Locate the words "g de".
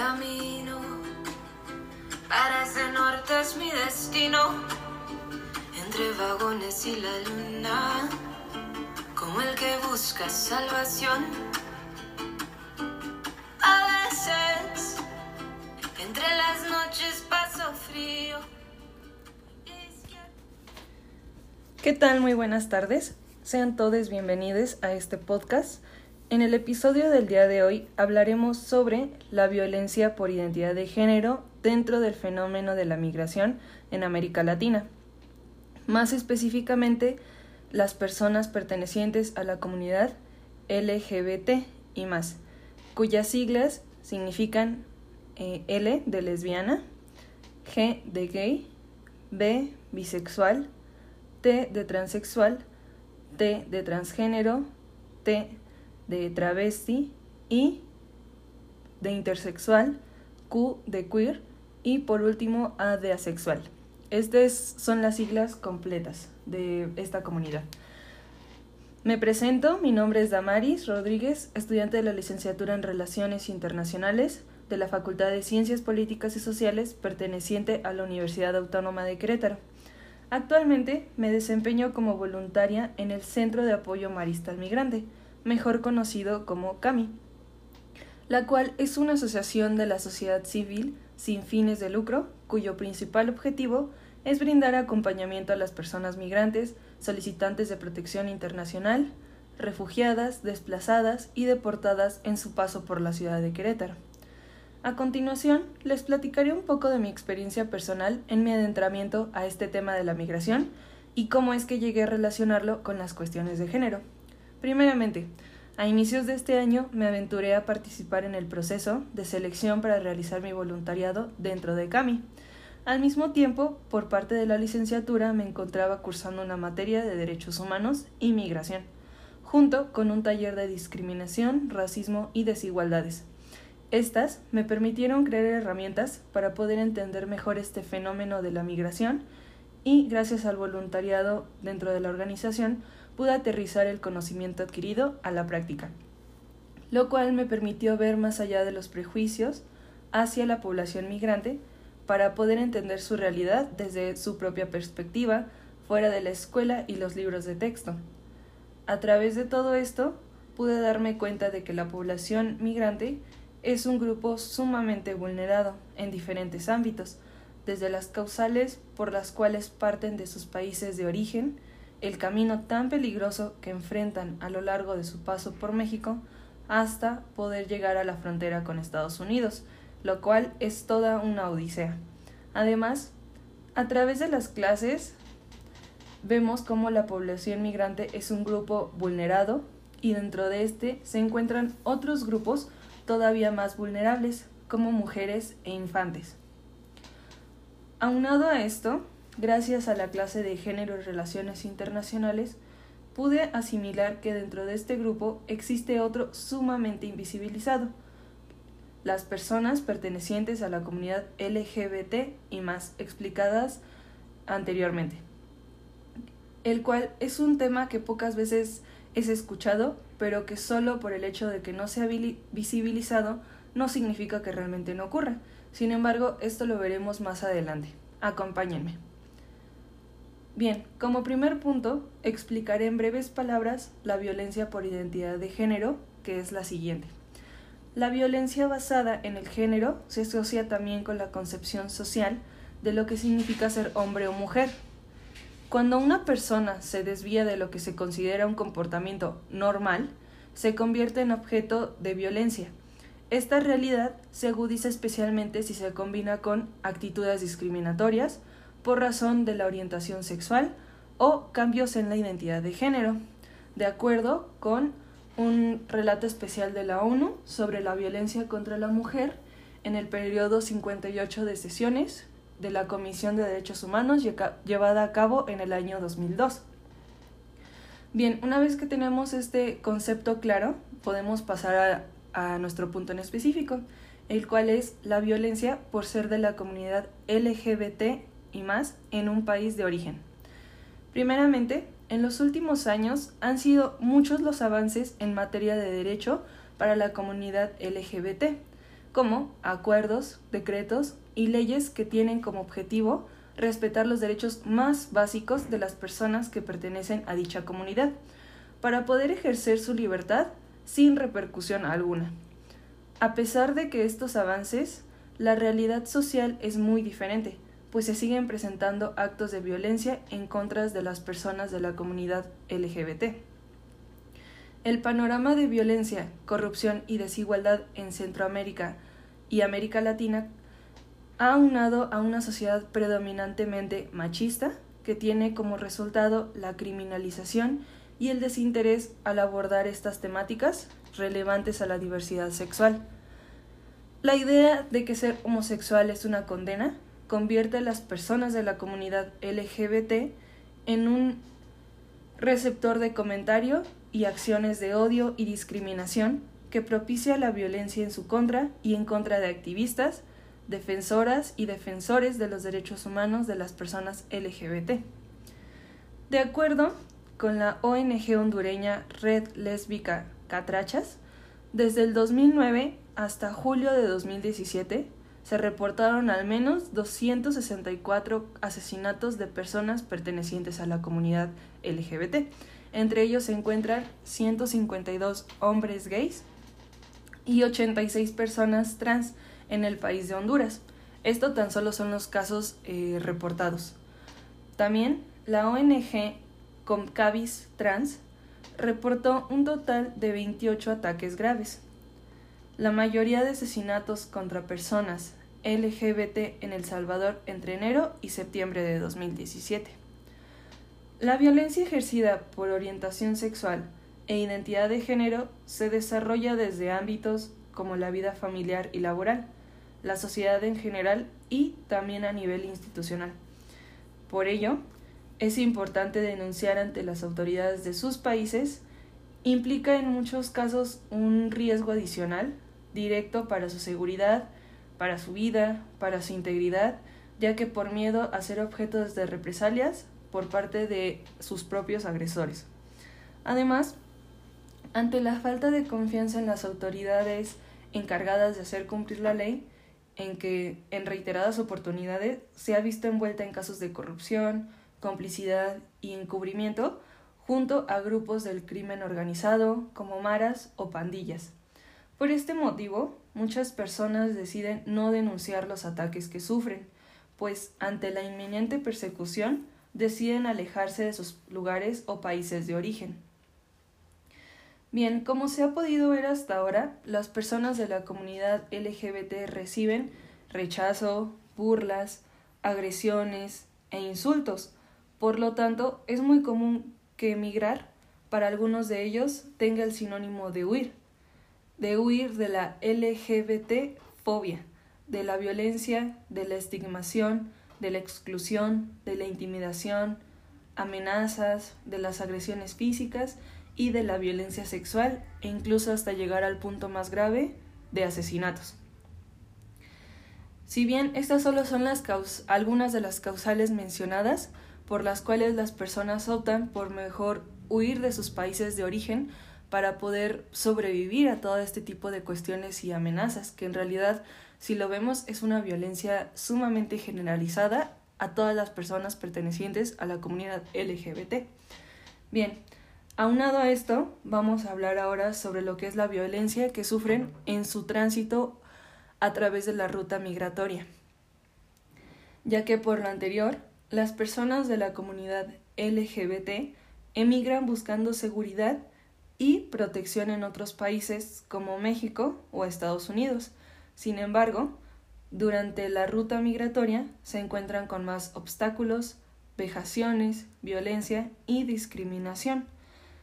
47.74-48.28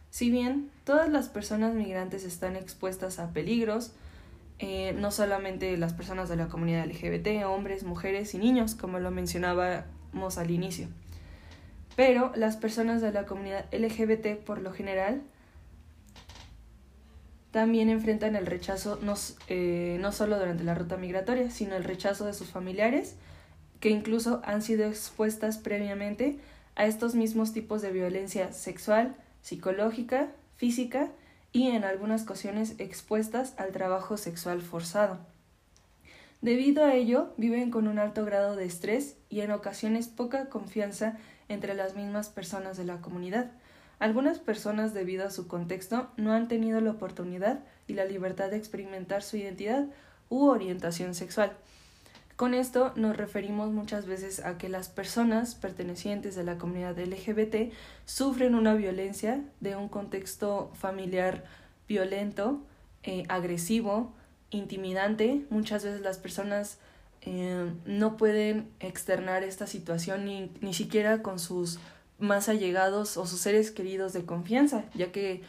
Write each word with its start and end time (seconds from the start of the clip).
Si 0.09 0.31
bien 0.31 0.71
todas 0.85 1.07
las 1.07 1.29
personas 1.29 1.75
migrantes 1.75 2.23
están 2.23 2.55
expuestas 2.55 3.19
a 3.19 3.31
peligros, 3.31 3.91
eh, 4.57 4.95
no 4.97 5.11
solamente 5.11 5.77
las 5.77 5.93
personas 5.93 6.29
de 6.29 6.35
la 6.35 6.47
comunidad 6.47 6.87
LGBT, 6.87 7.45
hombres, 7.45 7.83
mujeres 7.83 8.33
y 8.33 8.39
niños, 8.39 8.73
como 8.73 8.97
lo 8.97 9.11
mencionaba 9.11 9.85
al 10.37 10.49
inicio. 10.49 10.87
Pero 11.95 12.31
las 12.35 12.57
personas 12.57 13.03
de 13.03 13.11
la 13.11 13.27
comunidad 13.27 13.65
LGBT 13.71 14.43
por 14.43 14.63
lo 14.63 14.73
general 14.73 15.21
también 17.51 17.89
enfrentan 17.89 18.35
el 18.35 18.45
rechazo 18.45 18.99
no, 19.01 19.15
eh, 19.47 19.97
no 19.99 20.11
solo 20.11 20.37
durante 20.37 20.63
la 20.63 20.75
ruta 20.75 20.97
migratoria, 20.97 21.49
sino 21.49 21.75
el 21.75 21.83
rechazo 21.83 22.25
de 22.25 22.33
sus 22.33 22.49
familiares, 22.49 23.15
que 23.79 23.89
incluso 23.89 24.41
han 24.43 24.61
sido 24.61 24.85
expuestas 24.87 25.57
previamente 25.57 26.39
a 26.75 26.85
estos 26.85 27.15
mismos 27.15 27.53
tipos 27.53 27.81
de 27.81 27.91
violencia 27.91 28.51
sexual, 28.53 29.15
psicológica, 29.41 30.29
física 30.57 31.09
y 31.51 31.69
en 31.69 31.83
algunas 31.83 32.23
ocasiones 32.23 32.75
expuestas 32.79 33.53
al 33.57 33.71
trabajo 33.71 34.17
sexual 34.17 34.61
forzado. 34.61 35.17
Debido 36.41 36.85
a 36.85 36.93
ello, 36.93 37.33
viven 37.37 37.71
con 37.71 37.87
un 37.87 37.97
alto 37.97 38.23
grado 38.23 38.55
de 38.55 38.65
estrés 38.65 39.15
y 39.29 39.41
en 39.41 39.51
ocasiones 39.51 40.07
poca 40.07 40.49
confianza 40.49 41.17
entre 41.49 41.73
las 41.73 41.95
mismas 41.95 42.29
personas 42.29 42.77
de 42.77 42.85
la 42.85 43.01
comunidad. 43.01 43.51
Algunas 43.99 44.39
personas, 44.39 44.93
debido 44.93 45.25
a 45.25 45.31
su 45.31 45.47
contexto, 45.47 46.09
no 46.17 46.33
han 46.33 46.47
tenido 46.47 46.79
la 46.81 46.91
oportunidad 46.91 47.59
y 47.87 47.93
la 47.93 48.05
libertad 48.05 48.51
de 48.51 48.57
experimentar 48.57 49.23
su 49.23 49.37
identidad 49.37 49.87
u 50.29 50.45
orientación 50.45 51.15
sexual. 51.15 51.53
Con 52.35 52.53
esto 52.53 52.93
nos 52.95 53.17
referimos 53.17 53.71
muchas 53.71 54.05
veces 54.05 54.45
a 54.45 54.59
que 54.59 54.69
las 54.69 54.89
personas 54.89 55.55
pertenecientes 55.55 56.35
de 56.35 56.43
la 56.43 56.59
comunidad 56.59 56.99
LGBT 56.99 57.73
sufren 58.05 58.53
una 58.53 58.75
violencia 58.75 59.41
de 59.59 59.75
un 59.75 59.89
contexto 59.89 60.69
familiar 60.75 61.45
violento, 61.87 62.61
eh, 63.01 63.23
agresivo, 63.27 64.13
intimidante. 64.51 65.47
Muchas 65.49 65.83
veces 65.83 66.01
las 66.01 66.19
personas 66.19 66.77
eh, 67.21 67.71
no 67.87 68.17
pueden 68.17 68.69
externar 68.79 69.41
esta 69.41 69.65
situación 69.65 70.25
ni, 70.25 70.51
ni 70.61 70.75
siquiera 70.75 71.23
con 71.23 71.39
sus 71.39 71.79
más 72.19 72.49
allegados 72.49 73.17
o 73.17 73.25
sus 73.25 73.39
seres 73.39 73.71
queridos 73.71 74.13
de 74.13 74.25
confianza, 74.25 74.85
ya 74.93 75.11
que 75.11 75.41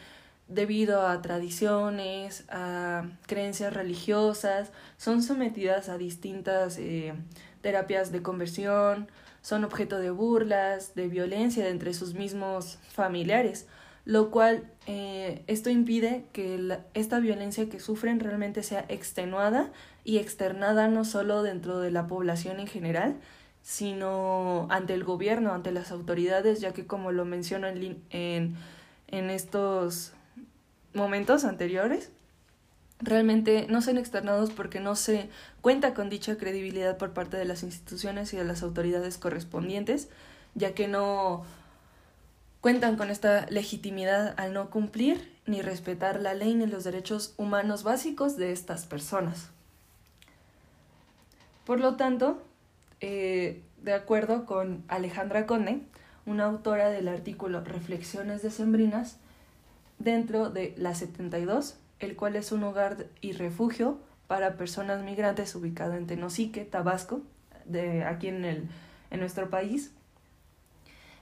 debido 0.47 1.05
a 1.05 1.21
tradiciones, 1.21 2.43
a 2.49 3.05
creencias 3.27 3.73
religiosas, 3.73 4.71
son 4.97 5.21
sometidas 5.21 5.89
a 5.89 5.97
distintas 5.97 6.77
eh, 6.79 7.13
terapias 7.61 8.11
de 8.11 8.21
conversión, 8.21 9.07
son 9.41 9.63
objeto 9.63 9.99
de 9.99 10.09
burlas, 10.09 10.95
de 10.95 11.07
violencia 11.07 11.69
entre 11.69 11.93
sus 11.93 12.13
mismos 12.13 12.79
familiares, 12.89 13.67
lo 14.05 14.31
cual 14.31 14.63
eh, 14.87 15.43
esto 15.47 15.69
impide 15.69 16.25
que 16.33 16.77
esta 16.93 17.19
violencia 17.19 17.69
que 17.69 17.79
sufren 17.79 18.19
realmente 18.19 18.63
sea 18.63 18.85
extenuada 18.89 19.71
y 20.03 20.17
externada 20.17 20.87
no 20.87 21.05
solo 21.05 21.43
dentro 21.43 21.79
de 21.79 21.91
la 21.91 22.07
población 22.07 22.59
en 22.59 22.67
general, 22.67 23.17
sino 23.61 24.67
ante 24.69 24.93
el 24.93 25.03
gobierno, 25.03 25.53
ante 25.53 25.71
las 25.71 25.91
autoridades, 25.91 26.59
ya 26.61 26.73
que 26.73 26.85
como 26.85 27.11
lo 27.11 27.25
menciono 27.25 27.67
en, 27.67 28.01
en, 28.09 28.55
en 29.07 29.29
estos 29.29 30.13
momentos 30.93 31.43
anteriores, 31.45 32.11
realmente 32.99 33.67
no 33.69 33.81
son 33.81 33.97
externados 33.97 34.51
porque 34.51 34.79
no 34.79 34.95
se 34.95 35.29
cuenta 35.61 35.93
con 35.93 36.09
dicha 36.09 36.37
credibilidad 36.37 36.97
por 36.97 37.11
parte 37.11 37.37
de 37.37 37.45
las 37.45 37.63
instituciones 37.63 38.33
y 38.33 38.37
de 38.37 38.43
las 38.43 38.63
autoridades 38.63 39.17
correspondientes, 39.17 40.09
ya 40.55 40.73
que 40.73 40.87
no 40.87 41.43
cuentan 42.61 42.97
con 42.97 43.09
esta 43.09 43.45
legitimidad 43.49 44.33
al 44.37 44.53
no 44.53 44.69
cumplir 44.69 45.33
ni 45.45 45.61
respetar 45.61 46.21
la 46.21 46.33
ley 46.33 46.55
ni 46.55 46.67
los 46.67 46.83
derechos 46.83 47.33
humanos 47.37 47.83
básicos 47.83 48.35
de 48.35 48.51
estas 48.51 48.85
personas. 48.85 49.49
Por 51.65 51.79
lo 51.79 51.95
tanto, 51.95 52.41
eh, 53.01 53.61
de 53.81 53.93
acuerdo 53.93 54.45
con 54.45 54.83
Alejandra 54.87 55.45
Conde, 55.45 55.81
una 56.25 56.45
autora 56.45 56.89
del 56.89 57.07
artículo 57.07 57.61
Reflexiones 57.61 58.41
decembrinas, 58.41 59.17
dentro 59.97 60.49
de 60.49 60.73
la 60.77 60.95
72, 60.95 61.77
el 61.99 62.15
cual 62.15 62.35
es 62.35 62.51
un 62.51 62.63
hogar 62.63 63.07
y 63.21 63.33
refugio 63.33 63.99
para 64.27 64.57
personas 64.57 65.03
migrantes 65.03 65.55
ubicado 65.55 65.95
en 65.95 66.07
Tenosique, 66.07 66.65
Tabasco, 66.65 67.21
de 67.65 68.03
aquí 68.03 68.27
en, 68.27 68.45
el, 68.45 68.69
en 69.11 69.19
nuestro 69.19 69.49
país, 69.49 69.91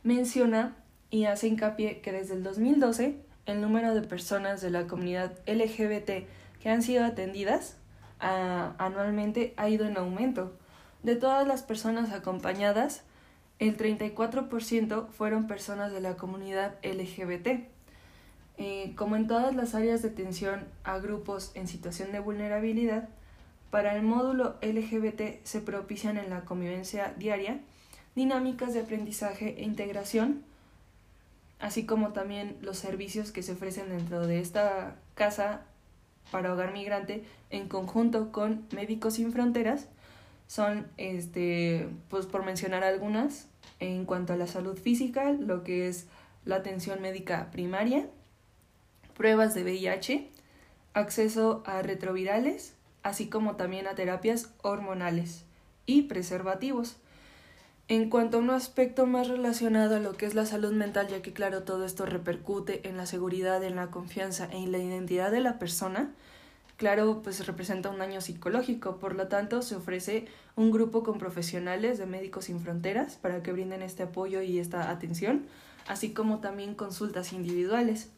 menciona 0.04 0.76
y 1.10 1.26
hace 1.26 1.48
hincapié 1.48 2.02
que 2.02 2.12
desde 2.12 2.36
el 2.36 2.44
2012 2.44 3.18
el 3.46 3.62
número 3.62 3.94
de 3.96 4.02
personas 4.02 4.62
de 4.62 4.70
la 4.70 4.88
comunidad 4.88 5.38
LGBT 5.48 6.28
que 6.60 6.70
han 6.70 6.82
sido 6.82 7.06
atendidas 7.06 7.78
anualmente 8.20 9.54
ha 9.58 9.70
ido 9.70 9.86
en 9.86 9.98
aumento. 9.98 10.58
De 11.04 11.16
todas 11.16 11.48
las 11.48 11.64
personas 11.64 12.12
acompañadas, 12.12 13.04
el 13.60 13.78
34% 13.78 15.08
fueron 15.10 15.48
personas 15.48 15.92
de 15.92 16.02
la 16.02 16.16
comunidad 16.16 16.76
LGBT. 16.84 17.68
Eh, 18.60 18.94
como 18.96 19.16
en 19.16 19.28
todas 19.28 19.56
las 19.56 19.76
áreas 19.76 20.02
de 20.02 20.10
atención 20.10 20.66
a 20.84 20.98
grupos 20.98 21.52
en 21.54 21.68
situación 21.68 22.12
de 22.12 22.20
vulnerabilidad, 22.20 23.10
para 23.70 23.96
el 23.96 24.04
módulo 24.04 24.56
LGBT 24.62 25.44
se 25.44 25.62
propician 25.62 26.18
en 26.18 26.30
la 26.30 26.42
convivencia 26.42 27.14
diaria 27.18 27.60
dinámicas 28.16 28.74
de 28.74 28.80
aprendizaje 28.80 29.56
e 29.60 29.64
integración, 29.64 30.44
así 31.60 31.86
como 31.86 32.14
también 32.14 32.58
los 32.62 32.78
servicios 32.78 33.32
que 33.32 33.44
se 33.44 33.52
ofrecen 33.52 33.90
dentro 33.90 34.26
de 34.26 34.40
esta 34.40 34.96
casa 35.14 35.62
para 36.32 36.54
hogar 36.54 36.74
migrante 36.74 37.24
en 37.52 37.68
conjunto 37.68 38.32
con 38.32 38.66
Médicos 38.72 39.16
Sin 39.16 39.32
Fronteras 39.32 39.88
son, 40.48 40.88
este, 40.98 41.90
pues 42.10 42.26
por 42.26 42.44
mencionar 42.44 42.84
algunas, 42.84 43.48
en 43.80 44.06
cuanto 44.06 44.34
a 44.34 44.38
la 44.38 44.48
salud 44.48 44.78
física, 44.78 45.32
lo 45.32 45.64
que 45.64 45.88
es 45.88 46.08
la 46.46 46.56
atención 46.56 47.02
médica 47.02 47.52
primaria, 47.52 48.08
pruebas 49.16 49.54
de 49.54 49.64
VIH, 49.64 50.30
acceso 50.94 51.64
a 51.66 51.82
retrovirales, 51.82 52.74
así 53.04 53.28
como 53.28 53.56
también 53.56 53.88
a 53.88 53.96
terapias 53.96 54.50
hormonales 54.62 55.44
y 55.86 56.04
preservativos. 56.04 56.98
En 57.90 58.10
cuanto 58.10 58.38
a 58.38 58.42
un 58.42 58.50
aspecto 58.50 59.06
más 59.06 59.30
relacionado 59.30 59.96
a 59.96 60.00
lo 60.00 60.14
que 60.18 60.26
es 60.26 60.36
la 60.36 60.46
salud 60.46 60.74
mental, 60.74 61.08
ya 61.08 61.22
que 61.22 61.32
claro, 61.32 61.64
todo 61.64 61.86
esto 61.86 62.06
repercute 62.06 62.88
en 62.88 62.98
la 62.98 63.06
seguridad, 63.06 63.64
en 63.64 63.78
la 63.78 63.92
confianza 63.92 64.50
e 64.52 64.58
en 64.58 64.72
la 64.72 64.80
identidad 64.80 65.32
de 65.32 65.40
la 65.40 65.58
persona, 65.58 66.12
claro, 66.78 67.22
pues 67.24 67.46
representa 67.46 67.90
un 67.90 67.98
daño 67.98 68.22
psicológico, 68.22 68.98
por 68.98 69.16
lo 69.16 69.28
tanto 69.28 69.62
se 69.62 69.76
ofrece 69.76 70.28
un 70.56 70.72
grupo 70.72 71.04
con 71.04 71.18
profesionales 71.18 71.98
de 71.98 72.06
Médicos 72.06 72.46
Sin 72.46 72.60
Fronteras 72.62 73.16
para 73.16 73.44
que 73.44 73.52
brinden 73.52 73.82
este 73.82 74.04
apoyo 74.04 74.42
y 74.42 74.60
esta 74.60 74.90
atención, 74.90 75.46
así 75.88 76.14
como 76.14 76.40
también 76.40 76.76
consultas 76.76 77.34
individuales. 77.34 78.10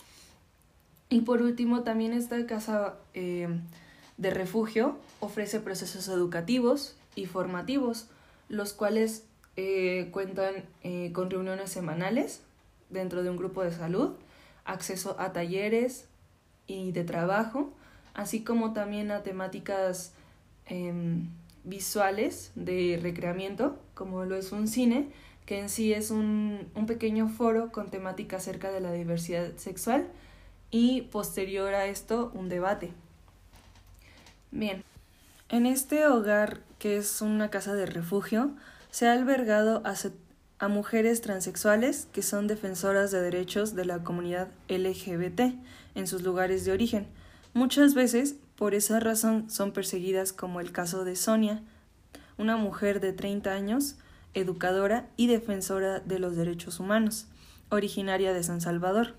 Y 1.10 1.22
por 1.22 1.42
último, 1.42 1.82
también 1.82 2.14
esta 2.14 2.46
casa 2.46 2.96
eh, 3.16 3.48
de 4.18 4.30
refugio 4.30 4.98
ofrece 5.22 5.60
procesos 5.60 6.08
educativos 6.10 6.96
y 7.16 7.26
formativos, 7.26 8.08
los 8.48 8.74
cuales 8.74 9.24
eh, 9.56 10.10
cuentan 10.12 10.66
eh, 10.84 11.12
con 11.14 11.30
reuniones 11.30 11.72
semanales 11.72 12.42
dentro 12.90 13.24
de 13.24 13.30
un 13.30 13.38
grupo 13.38 13.64
de 13.64 13.72
salud, 13.72 14.12
acceso 14.66 15.16
a 15.20 15.34
talleres 15.34 16.06
y 16.68 16.92
de 16.92 17.04
trabajo, 17.04 17.74
así 18.14 18.44
como 18.44 18.74
también 18.74 19.12
a 19.12 19.24
temáticas 19.24 20.14
em, 20.66 21.28
visuales 21.64 22.52
de 22.56 23.00
recreamiento, 23.02 23.78
como 23.94 24.26
lo 24.26 24.36
es 24.36 24.52
un 24.52 24.68
cine, 24.68 25.08
que 25.46 25.60
en 25.60 25.70
sí 25.70 25.94
es 25.94 26.12
un, 26.12 26.70
un 26.76 26.86
pequeño 26.86 27.28
foro 27.28 27.72
con 27.72 27.90
temática 27.90 28.38
acerca 28.38 28.72
de 28.72 28.82
la 28.82 28.92
diversidad 28.92 29.56
sexual 29.58 30.08
y 30.72 31.02
posterior 31.04 31.74
a 31.74 31.88
esto 31.88 32.32
un 32.36 32.50
debate. 32.50 32.92
Bien, 34.52 34.84
en 35.50 35.66
este 35.66 36.06
hogar, 36.06 36.62
que 36.78 36.98
es 36.98 37.22
una 37.22 37.50
casa 37.50 37.74
de 37.74 37.86
refugio, 37.86 38.52
se 38.92 39.08
ha 39.08 39.14
albergado 39.14 39.82
a, 39.86 39.96
a 40.60 40.68
mujeres 40.68 41.22
transexuales 41.22 42.08
que 42.14 42.22
son 42.22 42.48
defensoras 42.48 43.12
de 43.12 43.22
derechos 43.22 43.76
de 43.76 43.86
la 43.86 44.04
comunidad 44.04 44.50
LGBT 44.68 45.56
en 45.96 46.08
sus 46.08 46.22
lugares 46.22 46.66
de 46.66 46.72
origen. 46.72 47.08
Muchas 47.60 47.94
veces, 47.94 48.38
por 48.56 48.74
esa 48.74 49.02
razón, 49.02 49.50
son 49.50 49.74
perseguidas 49.74 50.32
como 50.32 50.62
el 50.62 50.72
caso 50.72 51.04
de 51.04 51.18
Sonia, 51.18 51.62
una 52.38 52.56
mujer 52.56 53.02
de 53.02 53.12
30 53.12 53.52
años, 53.52 53.98
educadora 54.34 55.10
y 55.18 55.28
defensora 55.28 56.00
de 56.00 56.20
los 56.20 56.38
derechos 56.38 56.80
humanos, 56.80 57.28
originaria 57.68 58.32
de 58.32 58.44
San 58.44 58.62
Salvador. 58.62 59.16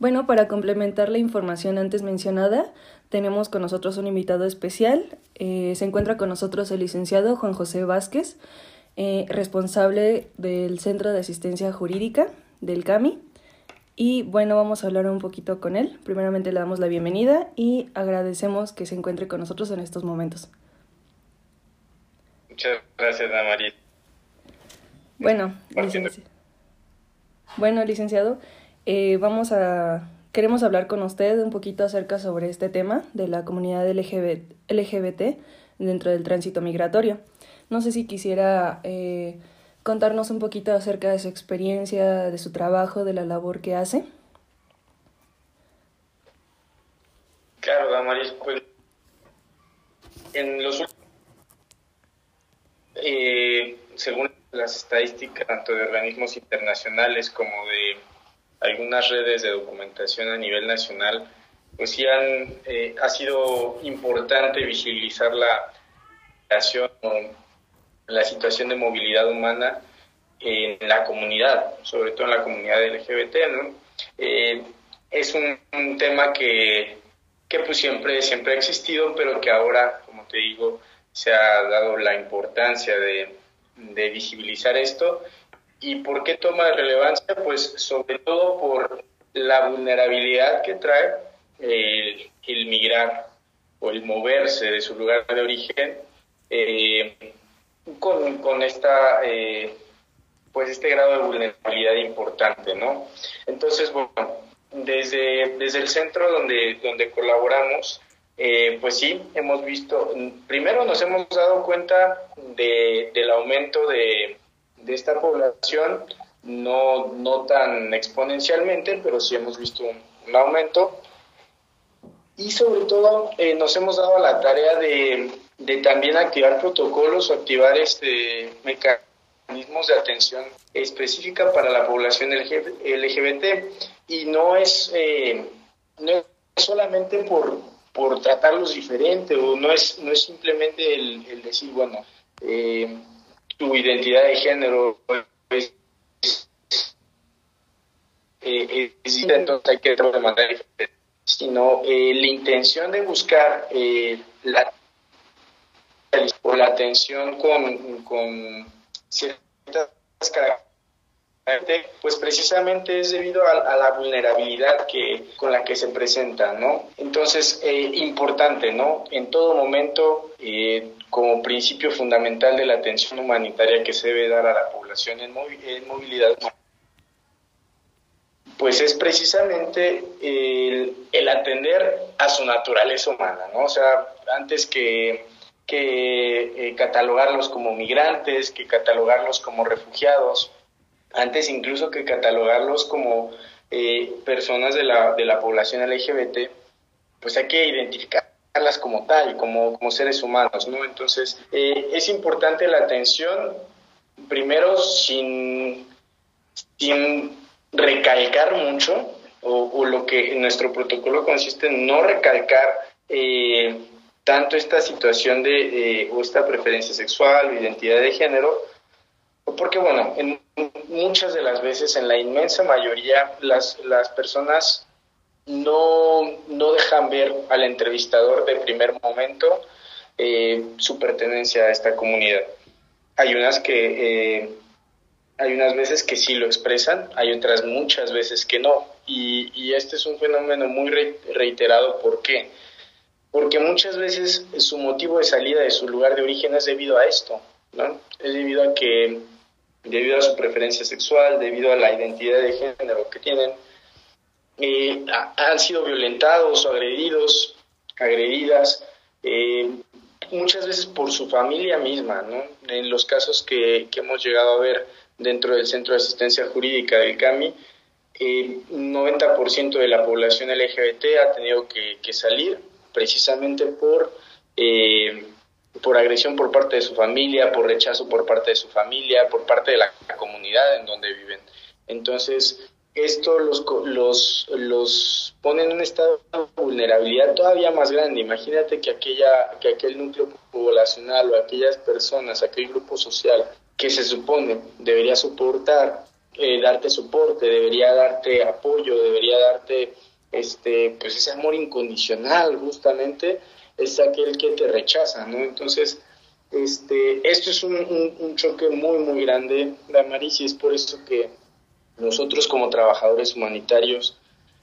Bueno, 0.00 0.26
para 0.26 0.48
complementar 0.48 1.08
la 1.08 1.18
información 1.18 1.78
antes 1.78 2.02
mencionada, 2.02 2.72
tenemos 3.10 3.48
con 3.48 3.62
nosotros 3.62 3.96
un 3.96 4.08
invitado 4.08 4.44
especial. 4.44 5.16
Eh, 5.36 5.74
se 5.76 5.84
encuentra 5.84 6.16
con 6.16 6.30
nosotros 6.30 6.72
el 6.72 6.80
licenciado 6.80 7.36
Juan 7.36 7.52
José 7.52 7.84
Vázquez, 7.84 8.38
eh, 8.96 9.24
responsable 9.28 10.32
del 10.36 10.80
Centro 10.80 11.12
de 11.12 11.20
Asistencia 11.20 11.72
Jurídica 11.72 12.26
del 12.60 12.82
CAMI. 12.82 13.20
Y 14.00 14.22
bueno, 14.22 14.54
vamos 14.54 14.84
a 14.84 14.86
hablar 14.86 15.06
un 15.06 15.18
poquito 15.18 15.58
con 15.58 15.74
él. 15.74 15.98
Primeramente 16.04 16.52
le 16.52 16.60
damos 16.60 16.78
la 16.78 16.86
bienvenida 16.86 17.48
y 17.56 17.90
agradecemos 17.94 18.72
que 18.72 18.86
se 18.86 18.94
encuentre 18.94 19.26
con 19.26 19.40
nosotros 19.40 19.72
en 19.72 19.80
estos 19.80 20.04
momentos. 20.04 20.48
Muchas 22.48 22.78
gracias, 22.96 23.28
María. 23.28 23.74
Bueno, 25.18 25.52
bueno, 27.56 27.84
licenciado, 27.84 28.38
eh, 28.86 29.16
vamos 29.16 29.50
a 29.50 30.08
queremos 30.30 30.62
hablar 30.62 30.86
con 30.86 31.02
usted 31.02 31.42
un 31.42 31.50
poquito 31.50 31.82
acerca 31.82 32.20
sobre 32.20 32.50
este 32.50 32.68
tema 32.68 33.02
de 33.14 33.26
la 33.26 33.44
comunidad 33.44 33.84
LGBT, 33.90 34.54
LGBT 34.68 35.40
dentro 35.80 36.12
del 36.12 36.22
tránsito 36.22 36.60
migratorio. 36.60 37.18
No 37.68 37.80
sé 37.80 37.90
si 37.90 38.06
quisiera 38.06 38.78
eh, 38.84 39.40
contarnos 39.82 40.30
un 40.30 40.38
poquito 40.38 40.72
acerca 40.72 41.10
de 41.10 41.18
su 41.18 41.28
experiencia, 41.28 42.30
de 42.30 42.38
su 42.38 42.52
trabajo, 42.52 43.04
de 43.04 43.14
la 43.14 43.24
labor 43.24 43.60
que 43.60 43.74
hace. 43.74 44.04
Claro, 47.60 48.04
María, 48.04 48.32
pues 48.42 48.62
en 50.32 50.62
los 50.62 50.84
eh, 52.96 53.76
según 53.94 54.32
las 54.52 54.76
estadísticas 54.76 55.46
tanto 55.46 55.74
de 55.74 55.82
organismos 55.82 56.36
internacionales 56.36 57.30
como 57.30 57.66
de 57.66 57.96
algunas 58.60 59.08
redes 59.08 59.42
de 59.42 59.50
documentación 59.50 60.28
a 60.28 60.36
nivel 60.36 60.66
nacional, 60.66 61.28
pues 61.76 61.90
sí 61.90 62.06
han, 62.06 62.54
eh, 62.64 62.94
ha 63.00 63.08
sido 63.08 63.78
importante 63.82 64.64
visibilizar 64.64 65.32
la 65.34 65.72
situación, 66.60 67.36
la 68.08 68.24
situación 68.24 68.68
de 68.70 68.76
movilidad 68.76 69.30
humana 69.30 69.80
en 70.40 70.76
la 70.88 71.04
comunidad, 71.04 71.74
sobre 71.82 72.12
todo 72.12 72.24
en 72.24 72.30
la 72.30 72.42
comunidad 72.42 72.84
LGBT, 72.84 73.36
¿no? 73.52 73.74
Eh, 74.16 74.62
es 75.10 75.34
un, 75.34 75.58
tema 75.98 76.32
que, 76.32 76.98
que, 77.48 77.60
pues 77.60 77.78
siempre, 77.78 78.20
siempre 78.22 78.52
ha 78.52 78.56
existido, 78.56 79.14
pero 79.14 79.40
que 79.40 79.50
ahora, 79.50 80.00
como 80.06 80.24
te 80.24 80.38
digo, 80.38 80.80
se 81.12 81.32
ha 81.32 81.62
dado 81.62 81.96
la 81.96 82.14
importancia 82.14 82.98
de, 82.98 83.34
visibilizar 83.76 84.76
esto. 84.76 85.22
¿Y 85.80 85.96
por 85.96 86.24
qué 86.24 86.34
toma 86.34 86.70
relevancia? 86.72 87.34
Pues 87.36 87.74
sobre 87.76 88.18
todo 88.18 88.58
por 88.58 89.04
la 89.32 89.68
vulnerabilidad 89.68 90.62
que 90.62 90.74
trae 90.74 91.14
el, 91.60 92.30
el 92.46 92.66
migrar 92.66 93.26
o 93.78 93.90
el 93.90 94.02
moverse 94.02 94.70
de 94.70 94.80
su 94.80 94.96
lugar 94.96 95.26
de 95.26 95.40
origen 95.40 95.98
eh, 96.50 97.34
con, 97.98 98.38
con, 98.38 98.62
esta 98.62 99.20
eh, 99.24 99.74
pues 100.52 100.70
este 100.70 100.90
grado 100.90 101.12
de 101.12 101.18
vulnerabilidad 101.18 101.94
importante, 101.94 102.74
¿no? 102.74 103.06
Entonces, 103.46 103.92
bueno, 103.92 104.08
desde, 104.72 105.56
desde 105.58 105.78
el 105.78 105.88
centro 105.88 106.30
donde, 106.30 106.78
donde 106.82 107.10
colaboramos, 107.10 108.00
eh, 108.36 108.78
pues 108.80 108.98
sí, 108.98 109.20
hemos 109.34 109.64
visto, 109.64 110.14
primero 110.46 110.84
nos 110.84 111.02
hemos 111.02 111.28
dado 111.28 111.64
cuenta 111.64 112.22
de, 112.56 113.10
del 113.14 113.30
aumento 113.30 113.86
de, 113.88 114.36
de 114.76 114.94
esta 114.94 115.20
población, 115.20 116.04
no, 116.42 117.12
no 117.14 117.46
tan 117.46 117.92
exponencialmente, 117.94 119.00
pero 119.02 119.20
sí 119.20 119.34
hemos 119.36 119.58
visto 119.58 119.84
un, 119.84 120.36
aumento. 120.36 121.00
Y 122.36 122.50
sobre 122.50 122.84
todo 122.84 123.30
eh, 123.38 123.54
nos 123.54 123.74
hemos 123.76 123.96
dado 123.96 124.18
la 124.18 124.40
tarea 124.40 124.76
de, 124.76 125.30
de, 125.58 125.78
también 125.78 126.16
activar 126.16 126.60
protocolos 126.60 127.30
o 127.30 127.34
activar 127.34 127.76
este 127.76 128.52
mecanismos 128.64 129.86
de 129.88 129.94
atención 129.94 130.44
específica 130.72 131.52
para 131.52 131.70
la 131.70 131.86
población 131.86 132.30
LGBT. 132.32 133.44
Y 134.08 134.24
no 134.26 134.56
es, 134.56 134.90
eh, 134.94 135.44
no 135.98 136.10
es 136.10 136.24
solamente 136.56 137.18
por, 137.24 137.60
por 137.92 138.20
tratarlos 138.20 138.74
diferente 138.74 139.34
o 139.36 139.56
no 139.56 139.72
es, 139.72 139.98
no 139.98 140.12
es 140.12 140.22
simplemente 140.24 140.94
el, 140.94 141.26
el 141.26 141.42
decir, 141.42 141.70
bueno, 141.72 142.04
eh, 142.40 142.96
tu 143.56 143.74
identidad 143.74 144.22
de 144.22 144.36
género 144.36 144.98
es, 145.50 145.74
eh, 148.40 148.92
es 149.02 149.22
entonces 149.22 149.68
hay 149.68 149.78
que 149.78 149.96
de 149.96 150.20
manera 150.20 150.48
diferente, 150.48 150.90
sino 151.24 151.82
eh, 151.84 152.14
la 152.14 152.26
intención 152.26 152.90
de 152.90 153.02
buscar 153.02 153.68
eh, 153.70 154.22
la 154.44 154.72
o 156.42 156.56
la 156.56 156.66
atención 156.66 157.38
con, 157.38 158.02
con 158.04 158.66
ciertas 159.08 159.88
características 160.32 160.68
pues 162.02 162.16
precisamente 162.16 163.00
es 163.00 163.10
debido 163.10 163.42
a, 163.46 163.76
la 163.76 163.92
vulnerabilidad 163.92 164.86
que, 164.86 165.24
con 165.36 165.50
la 165.50 165.64
que 165.64 165.76
se 165.76 165.88
presenta, 165.88 166.52
¿no? 166.52 166.90
Entonces, 166.96 167.60
eh, 167.62 167.90
importante, 167.94 168.72
¿no? 168.72 169.04
En 169.10 169.30
todo 169.30 169.54
momento, 169.54 170.32
eh, 170.38 170.92
como 171.08 171.42
principio 171.42 171.90
fundamental 171.90 172.56
de 172.56 172.66
la 172.66 172.74
atención 172.74 173.18
humanitaria 173.18 173.82
que 173.82 173.92
se 173.92 174.08
debe 174.08 174.28
dar 174.28 174.46
a 174.46 174.52
la 174.52 174.70
población 174.70 175.20
en, 175.20 175.32
movilidad 175.32 176.36
pues 178.58 178.80
es 178.80 178.94
precisamente 178.94 180.04
el, 180.20 181.28
atender 181.28 182.08
a 182.18 182.28
su 182.28 182.44
naturaleza 182.44 183.10
humana, 183.10 183.44
¿no? 183.54 183.60
O 183.60 183.68
sea, 183.68 184.08
antes 184.36 184.66
que, 184.66 185.24
que 185.68 186.68
eh, 186.70 186.74
catalogarlos 186.76 187.50
como 187.50 187.74
migrantes, 187.74 188.50
que 188.50 188.66
catalogarlos 188.66 189.38
como 189.38 189.66
refugiados, 189.66 190.50
antes 191.12 191.50
incluso 191.50 191.90
que 191.90 192.06
catalogarlos 192.06 192.86
como 192.86 193.30
eh, 193.70 194.10
personas 194.24 194.74
de 194.74 194.82
la, 194.82 195.12
de 195.12 195.26
la 195.26 195.40
población 195.40 195.88
LGBT, 195.88 196.50
pues 197.20 197.36
hay 197.36 197.48
que 197.48 197.68
identificarlas 197.68 198.78
como 198.80 199.04
tal, 199.06 199.36
como, 199.36 199.78
como 199.78 199.90
seres 199.90 200.22
humanos, 200.22 200.66
¿no? 200.68 200.86
Entonces, 200.86 201.38
eh, 201.52 201.90
es 201.92 202.08
importante 202.08 202.66
la 202.66 202.78
atención, 202.78 203.54
primero 204.26 204.78
sin, 204.78 205.86
sin 206.78 207.46
recalcar 207.72 208.54
mucho, 208.54 209.12
o, 209.42 209.84
lo 209.84 210.06
que 210.06 210.34
nuestro 210.34 210.72
protocolo 210.72 211.24
consiste 211.24 211.66
en 211.66 211.86
no 211.86 212.02
recalcar 212.02 212.74
eh, 213.08 213.78
tanto 214.28 214.58
esta 214.58 214.82
situación 214.82 215.42
de, 215.42 216.10
o 216.12 216.20
esta 216.20 216.46
preferencia 216.46 216.92
sexual 216.92 217.48
o 217.48 217.52
identidad 217.54 217.98
de 217.98 218.12
género, 218.12 218.62
porque 219.56 219.78
bueno, 219.78 220.12
en 220.18 220.38
muchas 220.88 221.32
de 221.32 221.40
las 221.40 221.62
veces, 221.62 221.96
en 221.96 222.06
la 222.06 222.18
inmensa 222.18 222.62
mayoría, 222.62 223.32
las, 223.40 223.78
las 223.86 224.10
personas 224.10 224.86
no, 225.46 226.30
no 226.48 226.72
dejan 226.74 227.08
ver 227.08 227.34
al 227.48 227.64
entrevistador 227.64 228.44
de 228.44 228.56
primer 228.56 229.00
momento 229.00 229.62
eh, 230.18 230.62
su 230.76 230.98
pertenencia 230.98 231.62
a 231.62 231.70
esta 231.70 231.96
comunidad. 231.96 232.42
Hay 233.16 233.34
unas 233.34 233.58
que 233.60 234.40
eh, 234.40 234.50
hay 235.38 235.54
unas 235.54 235.74
veces 235.74 236.02
que 236.02 236.16
sí 236.16 236.34
lo 236.34 236.44
expresan, 236.44 237.08
hay 237.14 237.32
otras 237.32 237.64
muchas 237.64 238.12
veces 238.12 238.44
que 238.44 238.58
no. 238.58 238.88
Y 239.06 239.72
este 239.72 239.96
es 239.96 240.04
un 240.04 240.18
fenómeno 240.18 240.68
muy 240.68 240.90
reiterado. 241.32 241.98
¿Por 242.00 242.20
qué? 242.20 242.50
Porque 243.30 243.58
muchas 243.58 243.96
veces 243.96 244.46
su 244.58 244.78
motivo 244.78 245.18
de 245.18 245.24
salida 245.24 245.60
de 245.60 245.70
su 245.70 245.88
lugar 245.88 246.16
de 246.16 246.22
origen 246.22 246.54
es 246.54 246.64
debido 246.64 246.96
a 246.96 247.04
esto, 247.04 247.40
¿no? 247.72 248.00
Es 248.18 248.32
debido 248.32 248.62
a 248.62 248.74
que 248.74 249.20
debido 249.84 250.18
a 250.18 250.22
su 250.22 250.34
preferencia 250.36 250.84
sexual, 250.84 251.38
debido 251.38 251.72
a 251.72 251.76
la 251.76 251.92
identidad 251.92 252.42
de 252.42 252.52
género 252.52 253.08
que 253.10 253.18
tienen, 253.20 253.52
eh, 254.58 255.04
han 255.36 255.58
sido 255.58 255.84
violentados 255.84 256.66
o 256.66 256.70
agredidos, 256.70 257.54
agredidas, 257.98 258.84
eh, 259.22 259.70
muchas 260.30 260.66
veces 260.66 260.86
por 260.86 261.10
su 261.12 261.28
familia 261.28 261.78
misma, 261.78 262.22
¿no? 262.22 262.44
En 262.68 262.90
los 262.90 263.04
casos 263.04 263.42
que, 263.42 263.88
hemos 263.96 264.24
llegado 264.24 264.54
a 264.54 264.60
ver 264.60 264.86
dentro 265.16 265.54
del 265.54 265.66
Centro 265.66 265.94
de 265.94 265.98
Asistencia 265.98 266.46
Jurídica 266.46 266.98
del 266.98 267.16
CAMI, 267.16 267.54
el 268.14 268.66
90% 268.68 269.78
de 269.78 269.88
la 269.88 270.04
población 270.04 270.50
LGBT 270.50 271.04
ha 271.22 271.32
tenido 271.32 271.68
que, 271.68 272.12
salir 272.12 272.58
precisamente 272.92 273.66
por 273.66 274.12
eh, 274.56 275.24
por 275.82 275.96
agresión 275.96 276.34
por 276.34 276.50
parte 276.50 276.76
de 276.76 276.82
su 276.82 276.94
familia, 276.94 277.52
por 277.52 277.66
rechazo 277.66 278.08
por 278.08 278.26
parte 278.26 278.50
de 278.50 278.56
su 278.56 278.68
familia, 278.68 279.28
por 279.28 279.44
parte 279.44 279.72
de 279.72 279.76
la 279.76 279.92
comunidad 280.16 280.76
en 280.76 280.86
donde 280.86 281.12
viven. 281.12 281.40
Entonces, 281.86 282.68
esto 282.94 283.38
los, 283.38 283.64
los, 283.84 284.46
los 284.50 285.34
pone 285.40 285.64
en 285.64 285.72
un 285.72 285.80
estado 285.80 286.20
de 286.32 286.38
vulnerabilidad 286.56 287.34
todavía 287.34 287.70
más 287.70 287.92
grande. 287.92 288.20
Imagínate 288.20 288.80
que, 288.80 288.90
aquella, 288.90 289.50
que 289.60 289.68
aquel 289.68 289.98
núcleo 289.98 290.28
poblacional 290.50 291.30
o 291.30 291.36
aquellas 291.36 291.76
personas, 291.78 292.42
aquel 292.42 292.68
grupo 292.68 292.96
social 292.96 293.44
que 293.76 293.90
se 293.90 294.02
supone 294.02 294.60
debería 294.78 295.14
soportar, 295.14 296.04
eh, 296.34 296.60
darte 296.60 296.90
soporte, 296.90 297.46
debería 297.46 297.94
darte 297.94 298.42
apoyo, 298.42 299.00
debería 299.00 299.38
darte 299.38 299.94
este, 300.32 300.96
pues 301.00 301.16
ese 301.16 301.32
amor 301.32 301.54
incondicional 301.54 302.56
justamente, 302.56 303.40
es 303.76 303.98
aquel 304.00 304.36
que 304.36 304.50
te 304.50 304.68
rechaza, 304.68 305.26
¿no? 305.26 305.38
Entonces, 305.38 306.00
este, 306.50 307.28
esto 307.28 307.50
es 307.50 307.62
un, 307.62 308.34
choque 308.36 308.68
muy, 308.70 308.98
muy 308.98 309.24
grande, 309.24 309.74
Damaris, 309.88 310.40
y 310.40 310.44
es 310.46 310.54
por 310.54 310.74
eso 310.74 310.98
que 311.06 311.30
nosotros 311.98 312.46
como 312.46 312.70
trabajadores 312.70 313.34
humanitarios 313.34 314.18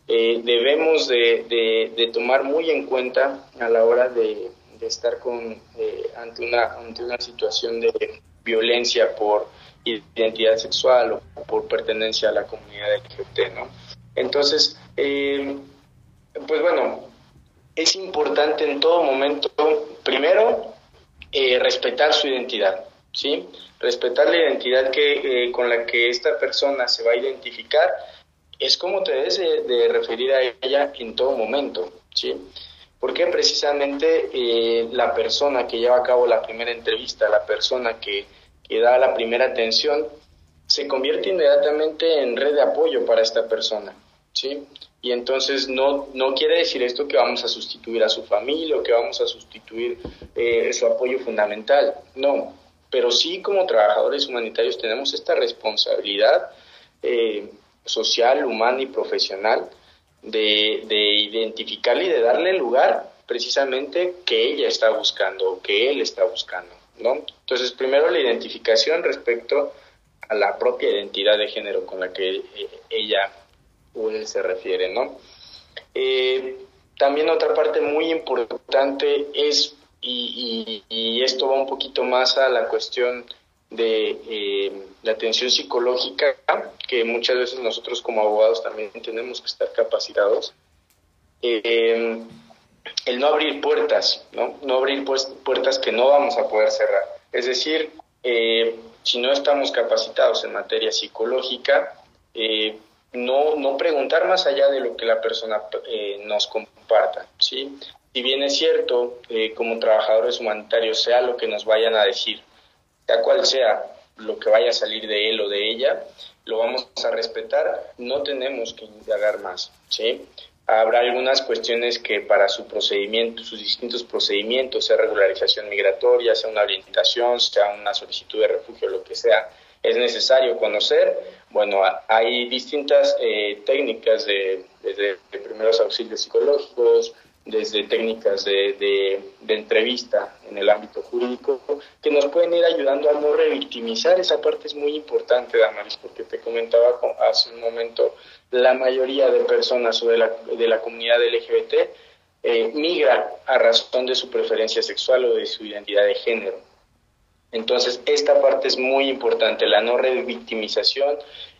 eh, 0.07 0.41
debemos 0.43 1.07
de, 1.07 2.09
tomar 2.13 2.43
muy 2.43 2.69
en 2.69 2.85
cuenta 2.85 3.47
a 3.59 3.69
la 3.69 3.85
hora 3.85 4.09
de, 4.09 4.51
estar 4.81 5.19
con, 5.19 5.59
eh, 5.77 6.11
ante, 6.15 6.45
una, 6.45 6.73
ante 6.73 7.03
una 7.03 7.19
situación 7.19 7.79
de 7.79 8.21
violencia 8.43 9.15
por 9.15 9.47
identidad 9.83 10.57
sexual 10.57 11.19
o 11.33 11.43
por 11.43 11.67
pertenencia 11.67 12.29
a 12.29 12.33
la 12.33 12.45
comunidad 12.45 12.97
LGBT, 12.97 13.55
¿no? 13.55 13.67
Entonces, 14.15 14.77
eh, 14.97 15.57
pues 16.47 16.61
bueno, 16.61 17.05
es 17.75 17.95
importante 17.95 18.69
en 18.69 18.79
todo 18.79 19.03
momento, 19.03 19.49
primero, 20.03 20.73
eh, 21.31 21.59
respetar 21.59 22.13
su 22.13 22.27
identidad, 22.27 22.85
¿sí? 23.11 23.45
Respetar 23.79 24.29
la 24.29 24.37
identidad 24.37 24.89
que, 24.89 25.47
eh, 25.47 25.51
con 25.51 25.67
la 25.67 25.85
que 25.85 26.09
esta 26.09 26.39
persona 26.39 26.87
se 26.87 27.03
va 27.03 27.11
a 27.11 27.17
identificar 27.17 27.93
es 28.57 28.77
como 28.77 29.03
te 29.03 29.11
debes 29.11 29.37
de, 29.37 29.87
referir 29.89 30.31
a 30.31 30.41
ella 30.41 30.93
en 30.97 31.15
todo 31.15 31.37
momento, 31.37 31.91
¿sí? 32.13 32.33
Porque 32.99 33.27
precisamente 33.27 34.29
eh, 34.33 34.87
la 34.91 35.13
persona 35.13 35.67
que 35.67 35.79
lleva 35.79 35.97
a 35.97 36.03
cabo 36.03 36.25
la 36.25 36.41
primera 36.41 36.71
entrevista, 36.71 37.27
la 37.27 37.45
persona 37.45 37.99
que, 37.99 38.25
que 38.63 38.79
da 38.79 38.97
la 38.97 39.13
primera 39.13 39.47
atención, 39.47 40.07
se 40.65 40.87
convierte 40.87 41.29
inmediatamente 41.29 42.21
en 42.23 42.37
red 42.37 42.55
de 42.55 42.61
apoyo 42.61 43.05
para 43.05 43.21
esta 43.21 43.47
persona, 43.47 43.93
Y 45.01 45.11
entonces 45.11 45.67
no, 45.67 46.07
no 46.13 46.33
quiere 46.33 46.57
decir 46.59 46.81
esto 46.81 47.07
que 47.07 47.17
vamos 47.17 47.43
a 47.43 47.47
sustituir 47.47 48.03
a 48.03 48.09
su 48.09 48.23
familia 48.23 48.75
o 48.75 48.83
que 48.83 48.91
vamos 48.91 49.21
a 49.21 49.27
sustituir 49.27 49.99
eh, 50.35 50.73
su 50.73 50.87
apoyo 50.87 51.19
fundamental, 51.19 51.93
no, 52.15 52.55
pero 52.89 53.11
sí 53.11 53.41
como 53.41 53.65
trabajadores 53.65 54.27
humanitarios 54.27 54.77
tenemos 54.77 55.13
esta 55.13 55.35
responsabilidad 55.35 56.49
eh, 57.03 57.51
social, 57.85 58.45
humana 58.45 58.81
y 58.81 58.87
profesional 58.87 59.69
de, 60.23 60.83
de 60.87 61.53
y 61.55 62.09
de 62.09 62.21
darle 62.21 62.49
el 62.51 62.57
lugar 62.57 63.11
precisamente 63.27 64.15
que 64.25 64.53
ella 64.53 64.67
está 64.67 64.89
buscando 64.89 65.51
o 65.51 65.61
que 65.61 65.91
él 65.91 66.01
está 66.01 66.23
buscando, 66.23 66.73
¿no? 66.99 67.23
Entonces, 67.41 67.71
primero 67.71 68.09
la 68.09 68.19
identificación 68.19 69.03
respecto 69.03 69.73
a 70.27 70.35
la 70.35 70.57
propia 70.57 70.89
identidad 70.89 71.37
de 71.37 71.47
género 71.47 71.85
con 71.85 71.99
la 71.99 72.11
que 72.11 72.37
eh, 72.37 72.43
ella 72.89 73.31
él 74.09 74.27
se 74.27 74.41
refiere, 74.41 74.93
¿no? 74.93 75.17
Eh, 75.93 76.57
también 76.97 77.29
otra 77.29 77.53
parte 77.53 77.81
muy 77.81 78.11
importante 78.11 79.27
es, 79.33 79.75
y, 80.01 80.83
esto 81.23 81.47
va 81.47 81.55
un 81.55 81.67
poquito 81.67 82.03
más 82.03 82.37
a 82.37 82.49
la 82.49 82.67
cuestión 82.67 83.25
de 83.69 84.17
eh, 84.29 84.71
la 85.03 85.13
atención 85.13 85.49
psicológica, 85.49 86.35
que 86.87 87.03
muchas 87.03 87.37
veces 87.37 87.59
nosotros 87.59 88.01
como 88.01 88.21
abogados 88.21 88.61
también 88.63 88.91
tenemos 89.03 89.41
que 89.41 89.47
estar 89.47 89.71
capacitados. 89.73 90.53
el 91.41 92.27
no 93.19 93.27
abrir 93.27 93.61
puertas, 93.61 94.25
¿no? 94.31 94.57
No 94.61 94.77
abrir 94.77 95.03
pues, 95.03 95.25
puertas 95.43 95.79
que 95.79 95.91
no 95.91 96.07
vamos 96.07 96.37
a 96.37 96.47
poder 96.47 96.71
cerrar. 96.71 97.03
Es 97.31 97.45
decir, 97.47 97.91
si 99.05 99.19
no 99.19 99.31
estamos 99.31 99.71
capacitados 99.71 100.43
en 100.43 100.53
materia 100.53 100.91
psicológica, 100.91 101.93
eh, 102.33 102.75
no, 103.15 103.55
no 103.55 103.77
preguntar 103.77 104.27
más 104.27 104.45
allá 104.47 104.69
de 104.69 104.79
lo 104.79 104.95
que 104.95 105.05
la 105.05 105.21
persona 105.21 105.61
eh, 105.87 106.21
nos 106.25 106.47
comparta, 106.47 107.27
¿sí? 107.39 107.77
Si 108.13 108.21
bien 108.21 108.43
es 108.43 108.57
cierto, 108.57 109.19
eh, 109.29 109.53
como 109.53 109.79
trabajadores 109.79 110.39
humanitarios, 110.39 111.01
sea 111.01 111.21
lo 111.21 111.35
que 111.35 111.47
nos 111.47 111.65
vayan 111.65 111.95
a 111.95 112.05
decir, 112.05 112.41
sea 113.05 113.21
cual 113.21 113.45
sea 113.45 113.83
lo 114.17 114.39
que 114.39 114.49
vaya 114.49 114.69
a 114.69 114.73
salir 114.73 115.07
de 115.07 115.29
él 115.29 115.41
o 115.41 115.49
de 115.49 115.69
ella, 115.69 116.03
lo 116.45 116.59
vamos 116.59 116.87
a 117.03 117.11
respetar, 117.11 117.91
no 117.97 118.23
tenemos 118.23 118.73
que 118.73 118.85
indagar 118.85 119.39
más, 119.39 119.71
¿sí? 119.89 120.25
Habrá 120.67 120.99
algunas 120.99 121.41
cuestiones 121.41 121.99
que 121.99 122.21
para 122.21 122.49
su 122.49 122.65
procedimiento, 122.65 123.43
sus 123.43 123.59
distintos 123.59 124.03
procedimientos, 124.03 124.85
sea 124.85 124.97
regularización 124.97 125.69
migratoria, 125.69 126.33
sea 126.33 126.49
una 126.49 126.61
orientación, 126.61 127.39
sea 127.39 127.75
una 127.79 127.93
solicitud 127.93 128.39
de 128.39 128.47
refugio, 128.47 128.89
lo 128.89 129.03
que 129.03 129.15
sea, 129.15 129.49
es 129.87 129.97
necesario 129.97 130.57
conocer. 130.57 131.17
Bueno, 131.51 131.81
hay 132.07 132.49
distintas 132.49 133.15
eh, 133.21 133.61
técnicas 133.65 134.25
de, 134.25 134.65
desde 134.83 135.17
primeros 135.39 135.79
auxilios 135.79 136.21
psicológicos, 136.21 137.13
desde 137.45 137.83
técnicas 137.83 138.43
de, 138.43 139.21
entrevista 139.47 140.35
en 140.49 140.57
el 140.57 140.69
ámbito 140.69 141.01
jurídico, 141.03 141.61
que 142.01 142.09
nos 142.09 142.25
pueden 142.25 142.53
ir 142.53 142.65
ayudando 142.65 143.09
a 143.09 143.13
no 143.13 143.33
revictimizar. 143.33 144.19
Esa 144.19 144.41
parte 144.41 144.67
es 144.67 144.75
muy 144.75 144.95
importante, 144.95 145.57
Damaris, 145.57 145.97
porque 145.97 146.23
te 146.23 146.39
comentaba 146.39 146.99
hace 147.29 147.53
un 147.53 147.61
momento, 147.61 148.15
la 148.51 148.73
mayoría 148.73 149.29
de 149.29 149.41
personas 149.41 150.01
o 150.01 150.07
de 150.07 150.17
la, 150.17 150.29
de 150.29 150.67
la 150.67 150.81
comunidad 150.81 151.17
LGBT 151.23 151.73
eh, 152.43 152.71
migra 152.73 153.31
a 153.45 153.57
razón 153.57 154.05
de 154.05 154.15
su 154.15 154.29
preferencia 154.29 154.81
sexual 154.81 155.25
o 155.25 155.35
de 155.35 155.45
su 155.45 155.65
identidad 155.65 156.05
de 156.05 156.15
género. 156.15 156.59
Entonces, 157.55 158.01
esta 158.05 158.41
parte 158.41 158.67
es 158.67 158.77
muy 158.77 159.07
importante, 159.07 159.65
la 159.65 159.79
no 159.79 159.95
revictimización, 159.95 161.17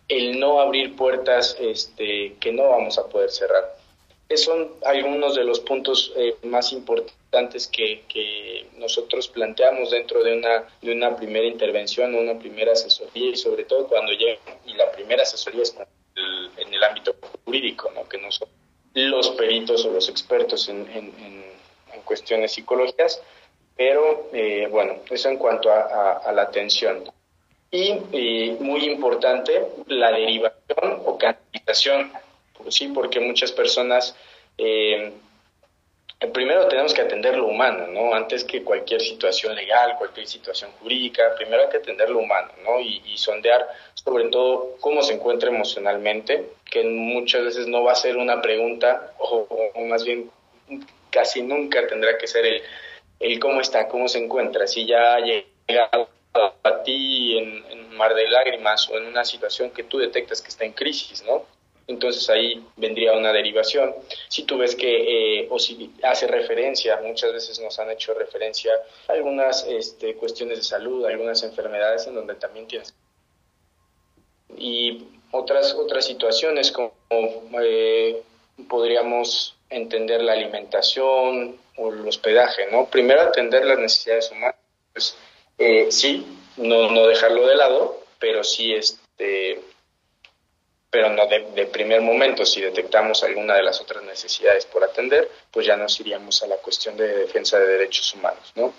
el 0.09 0.37
no 0.37 0.59
abrir 0.59 0.93
puertas 0.97 1.55
este, 1.57 2.35
que 2.41 2.51
no 2.51 2.69
vamos 2.69 2.97
a 2.97 3.07
poder 3.07 3.31
cerrar. 3.31 3.63
Esos 4.27 4.45
son 4.45 4.71
algunos 4.83 5.35
de 5.35 5.45
los 5.45 5.61
puntos 5.61 6.11
eh, 6.17 6.35
más 6.43 6.73
importantes 6.73 7.67
que, 7.67 8.03
nosotros 8.77 9.29
planteamos 9.29 9.89
dentro 9.89 10.21
de 10.21 10.33
una, 10.35 11.15
primera 11.15 11.47
intervención 11.47 12.13
una 12.13 12.37
primera 12.37 12.73
asesoría 12.73 13.29
y 13.29 13.37
sobre 13.37 13.63
todo 13.63 13.87
cuando 13.87 14.11
llega, 14.11 14.37
y 14.65 14.73
la 14.73 14.91
primera 14.91 15.23
asesoría 15.23 15.63
es 15.63 15.75
en 16.57 16.73
el 16.73 16.83
ámbito 16.83 17.15
jurídico, 17.45 17.89
¿no? 17.95 18.07
que 18.07 18.17
no 18.17 18.31
son 18.31 18.49
los 18.93 19.29
peritos 19.31 19.85
o 19.85 19.91
los 19.91 20.09
expertos 20.09 20.67
en, 20.67 20.85
cuestiones 22.03 22.51
psicológicas, 22.51 23.21
pero 23.75 24.29
eh, 24.33 24.67
bueno, 24.69 24.97
eso 25.09 25.29
en 25.29 25.37
cuanto 25.37 25.71
a, 25.71 26.31
la 26.33 26.41
atención. 26.43 27.03
Y, 27.71 27.93
muy 28.59 28.85
importante, 28.85 29.65
la 29.87 30.11
derivación 30.11 31.01
o 31.05 31.17
canalización, 31.17 32.11
sí, 32.69 32.87
porque 32.87 33.19
muchas 33.19 33.51
personas 33.51 34.15
eh, 34.57 35.11
primero 36.33 36.67
tenemos 36.67 36.93
que 36.93 37.01
atender 37.01 37.37
lo 37.37 37.47
humano, 37.47 37.87
¿no? 37.87 38.13
Antes 38.13 38.43
que 38.43 38.63
cualquier 38.63 39.01
situación 39.01 39.55
legal, 39.55 39.95
cualquier 39.97 40.27
situación 40.27 40.71
jurídica, 40.79 41.35
primero 41.35 41.63
hay 41.63 41.69
que 41.69 41.77
atender 41.77 42.09
lo 42.09 42.19
humano, 42.19 42.49
¿no? 42.63 42.79
Y, 42.79 43.01
sondear 43.17 43.67
sobre 43.93 44.25
todo 44.25 44.75
cómo 44.79 45.01
se 45.01 45.13
encuentra 45.13 45.49
emocionalmente, 45.49 46.49
que 46.69 46.83
muchas 46.83 47.43
veces 47.43 47.67
no 47.67 47.83
va 47.83 47.93
a 47.93 47.95
ser 47.95 48.17
una 48.17 48.41
pregunta, 48.41 49.13
o, 49.17 49.47
más 49.87 50.03
bien 50.03 50.29
casi 51.09 51.41
nunca 51.41 51.87
tendrá 51.87 52.17
que 52.17 52.27
ser 52.27 52.45
el, 52.45 52.61
el, 53.19 53.39
cómo 53.39 53.61
está, 53.61 53.87
cómo 53.87 54.07
se 54.07 54.23
encuentra, 54.23 54.67
si 54.67 54.85
ya 54.85 55.15
ha 55.15 55.19
llegado 55.19 56.09
a 56.63 56.83
ti 56.83 57.37
en, 57.37 57.95
mar 57.95 58.13
de 58.13 58.27
lágrimas 58.27 58.89
o 58.89 58.97
en 58.97 59.05
una 59.05 59.23
situación 59.23 59.71
que 59.71 59.83
tú 59.83 59.99
detectas 59.99 60.41
que 60.41 60.49
está 60.49 60.65
en 60.65 60.73
crisis, 60.73 61.23
¿no? 61.23 61.45
entonces 61.87 62.29
ahí 62.29 62.65
vendría 62.75 63.13
una 63.13 63.31
derivación. 63.31 63.93
Si 64.27 64.43
tú 64.43 64.57
ves 64.57 64.75
que, 64.75 65.41
eh, 65.41 65.47
o 65.49 65.59
si 65.59 65.93
hace 66.03 66.27
referencia, 66.27 66.99
muchas 67.01 67.31
veces 67.31 67.59
nos 67.59 67.77
han 67.79 67.91
hecho 67.91 68.13
referencia 68.13 68.73
a 69.07 69.13
algunas 69.13 69.65
este, 69.67 70.15
cuestiones 70.15 70.57
de 70.57 70.63
salud, 70.63 71.05
algunas 71.05 71.43
enfermedades 71.43 72.07
en 72.07 72.15
donde 72.15 72.35
también 72.35 72.67
tienes. 72.67 72.93
Y 74.57 75.07
otras, 75.31 75.73
otras 75.73 76.05
situaciones 76.05 76.71
como 76.71 76.93
eh, 77.61 78.21
podríamos 78.67 79.54
entender 79.69 80.21
la 80.21 80.33
alimentación 80.33 81.57
o 81.77 81.91
el 81.91 82.07
hospedaje, 82.07 82.67
¿no? 82.71 82.85
Primero 82.85 83.21
atender 83.21 83.65
las 83.65 83.79
necesidades 83.79 84.31
humanas, 84.31 84.55
pues, 84.93 85.17
eh, 85.57 85.87
sí, 85.91 86.25
no, 86.57 86.89
no 86.91 87.07
dejarlo 87.07 87.47
de 87.47 87.55
lado, 87.55 88.03
pero 88.19 88.43
sí 88.43 88.73
este, 88.73 89.61
pero 90.95 91.09
no 91.09 91.27
de, 91.27 91.65
primer 91.65 91.99
momento. 91.99 92.45
Si 92.45 92.61
detectamos 92.61 93.21
alguna 93.23 93.55
de 93.55 93.63
las 93.63 93.81
otras 93.81 94.01
necesidades 94.03 94.65
por 94.65 94.81
atender, 94.81 95.29
pues 95.51 95.65
ya 95.65 95.75
nos 95.75 95.99
iríamos 95.99 96.41
a 96.41 96.47
la 96.47 96.55
cuestión 96.55 96.95
de 96.95 97.07
defensa 97.07 97.59
de 97.59 97.67
derechos 97.67 98.13
humanos, 98.13 98.53
¿no? 98.55 98.73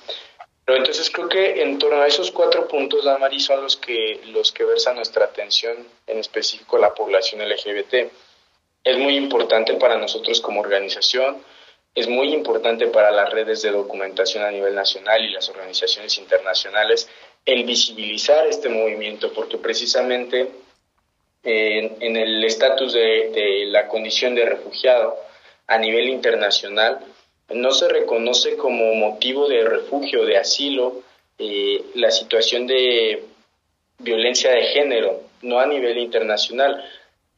Pero 0.64 0.78
entonces 0.78 1.10
creo 1.10 1.28
que 1.28 1.62
en 1.62 1.78
torno 1.78 2.00
a 2.00 2.06
esos 2.06 2.30
cuatro 2.30 2.66
puntos, 2.66 3.04
Damari, 3.04 3.38
son 3.38 3.62
los 3.62 3.76
que, 3.76 4.20
los 4.28 4.50
que 4.50 4.64
versan 4.64 4.96
nuestra 4.96 5.26
atención, 5.26 5.76
en 6.06 6.18
específico 6.18 6.78
la 6.78 6.94
población 6.94 7.46
LGBT. 7.46 8.10
Es 8.86 8.96
muy 8.96 9.16
importante 9.16 9.74
para 9.74 9.98
nosotros 9.98 10.40
como 10.40 10.60
organización, 10.60 11.42
es 11.92 12.06
muy 12.06 12.32
importante 12.32 12.86
para 12.86 13.10
las 13.10 13.30
redes 13.30 13.60
de 13.62 13.72
documentación 13.72 14.44
a 14.44 14.50
nivel 14.52 14.76
nacional 14.76 15.24
y 15.24 15.32
las 15.32 15.48
organizaciones 15.48 16.16
internacionales 16.18 17.08
el 17.44 17.64
visibilizar 17.64 18.46
este 18.46 18.68
movimiento, 18.68 19.32
porque 19.32 19.58
precisamente 19.58 20.52
en, 21.42 22.16
el 22.16 22.44
estatus 22.44 22.92
de, 22.92 23.64
la 23.66 23.88
condición 23.88 24.36
de 24.36 24.44
refugiado 24.44 25.16
a 25.66 25.78
nivel 25.78 26.08
internacional, 26.08 27.00
no 27.48 27.72
se 27.72 27.88
reconoce 27.88 28.56
como 28.56 28.94
motivo 28.94 29.48
de 29.48 29.64
refugio, 29.64 30.24
de 30.24 30.36
asilo, 30.36 31.02
eh, 31.40 31.82
la 31.94 32.12
situación 32.12 32.68
de 32.68 33.24
violencia 33.98 34.52
de 34.52 34.62
género, 34.62 35.22
no 35.42 35.58
a 35.58 35.66
nivel 35.66 35.98
internacional. 35.98 36.84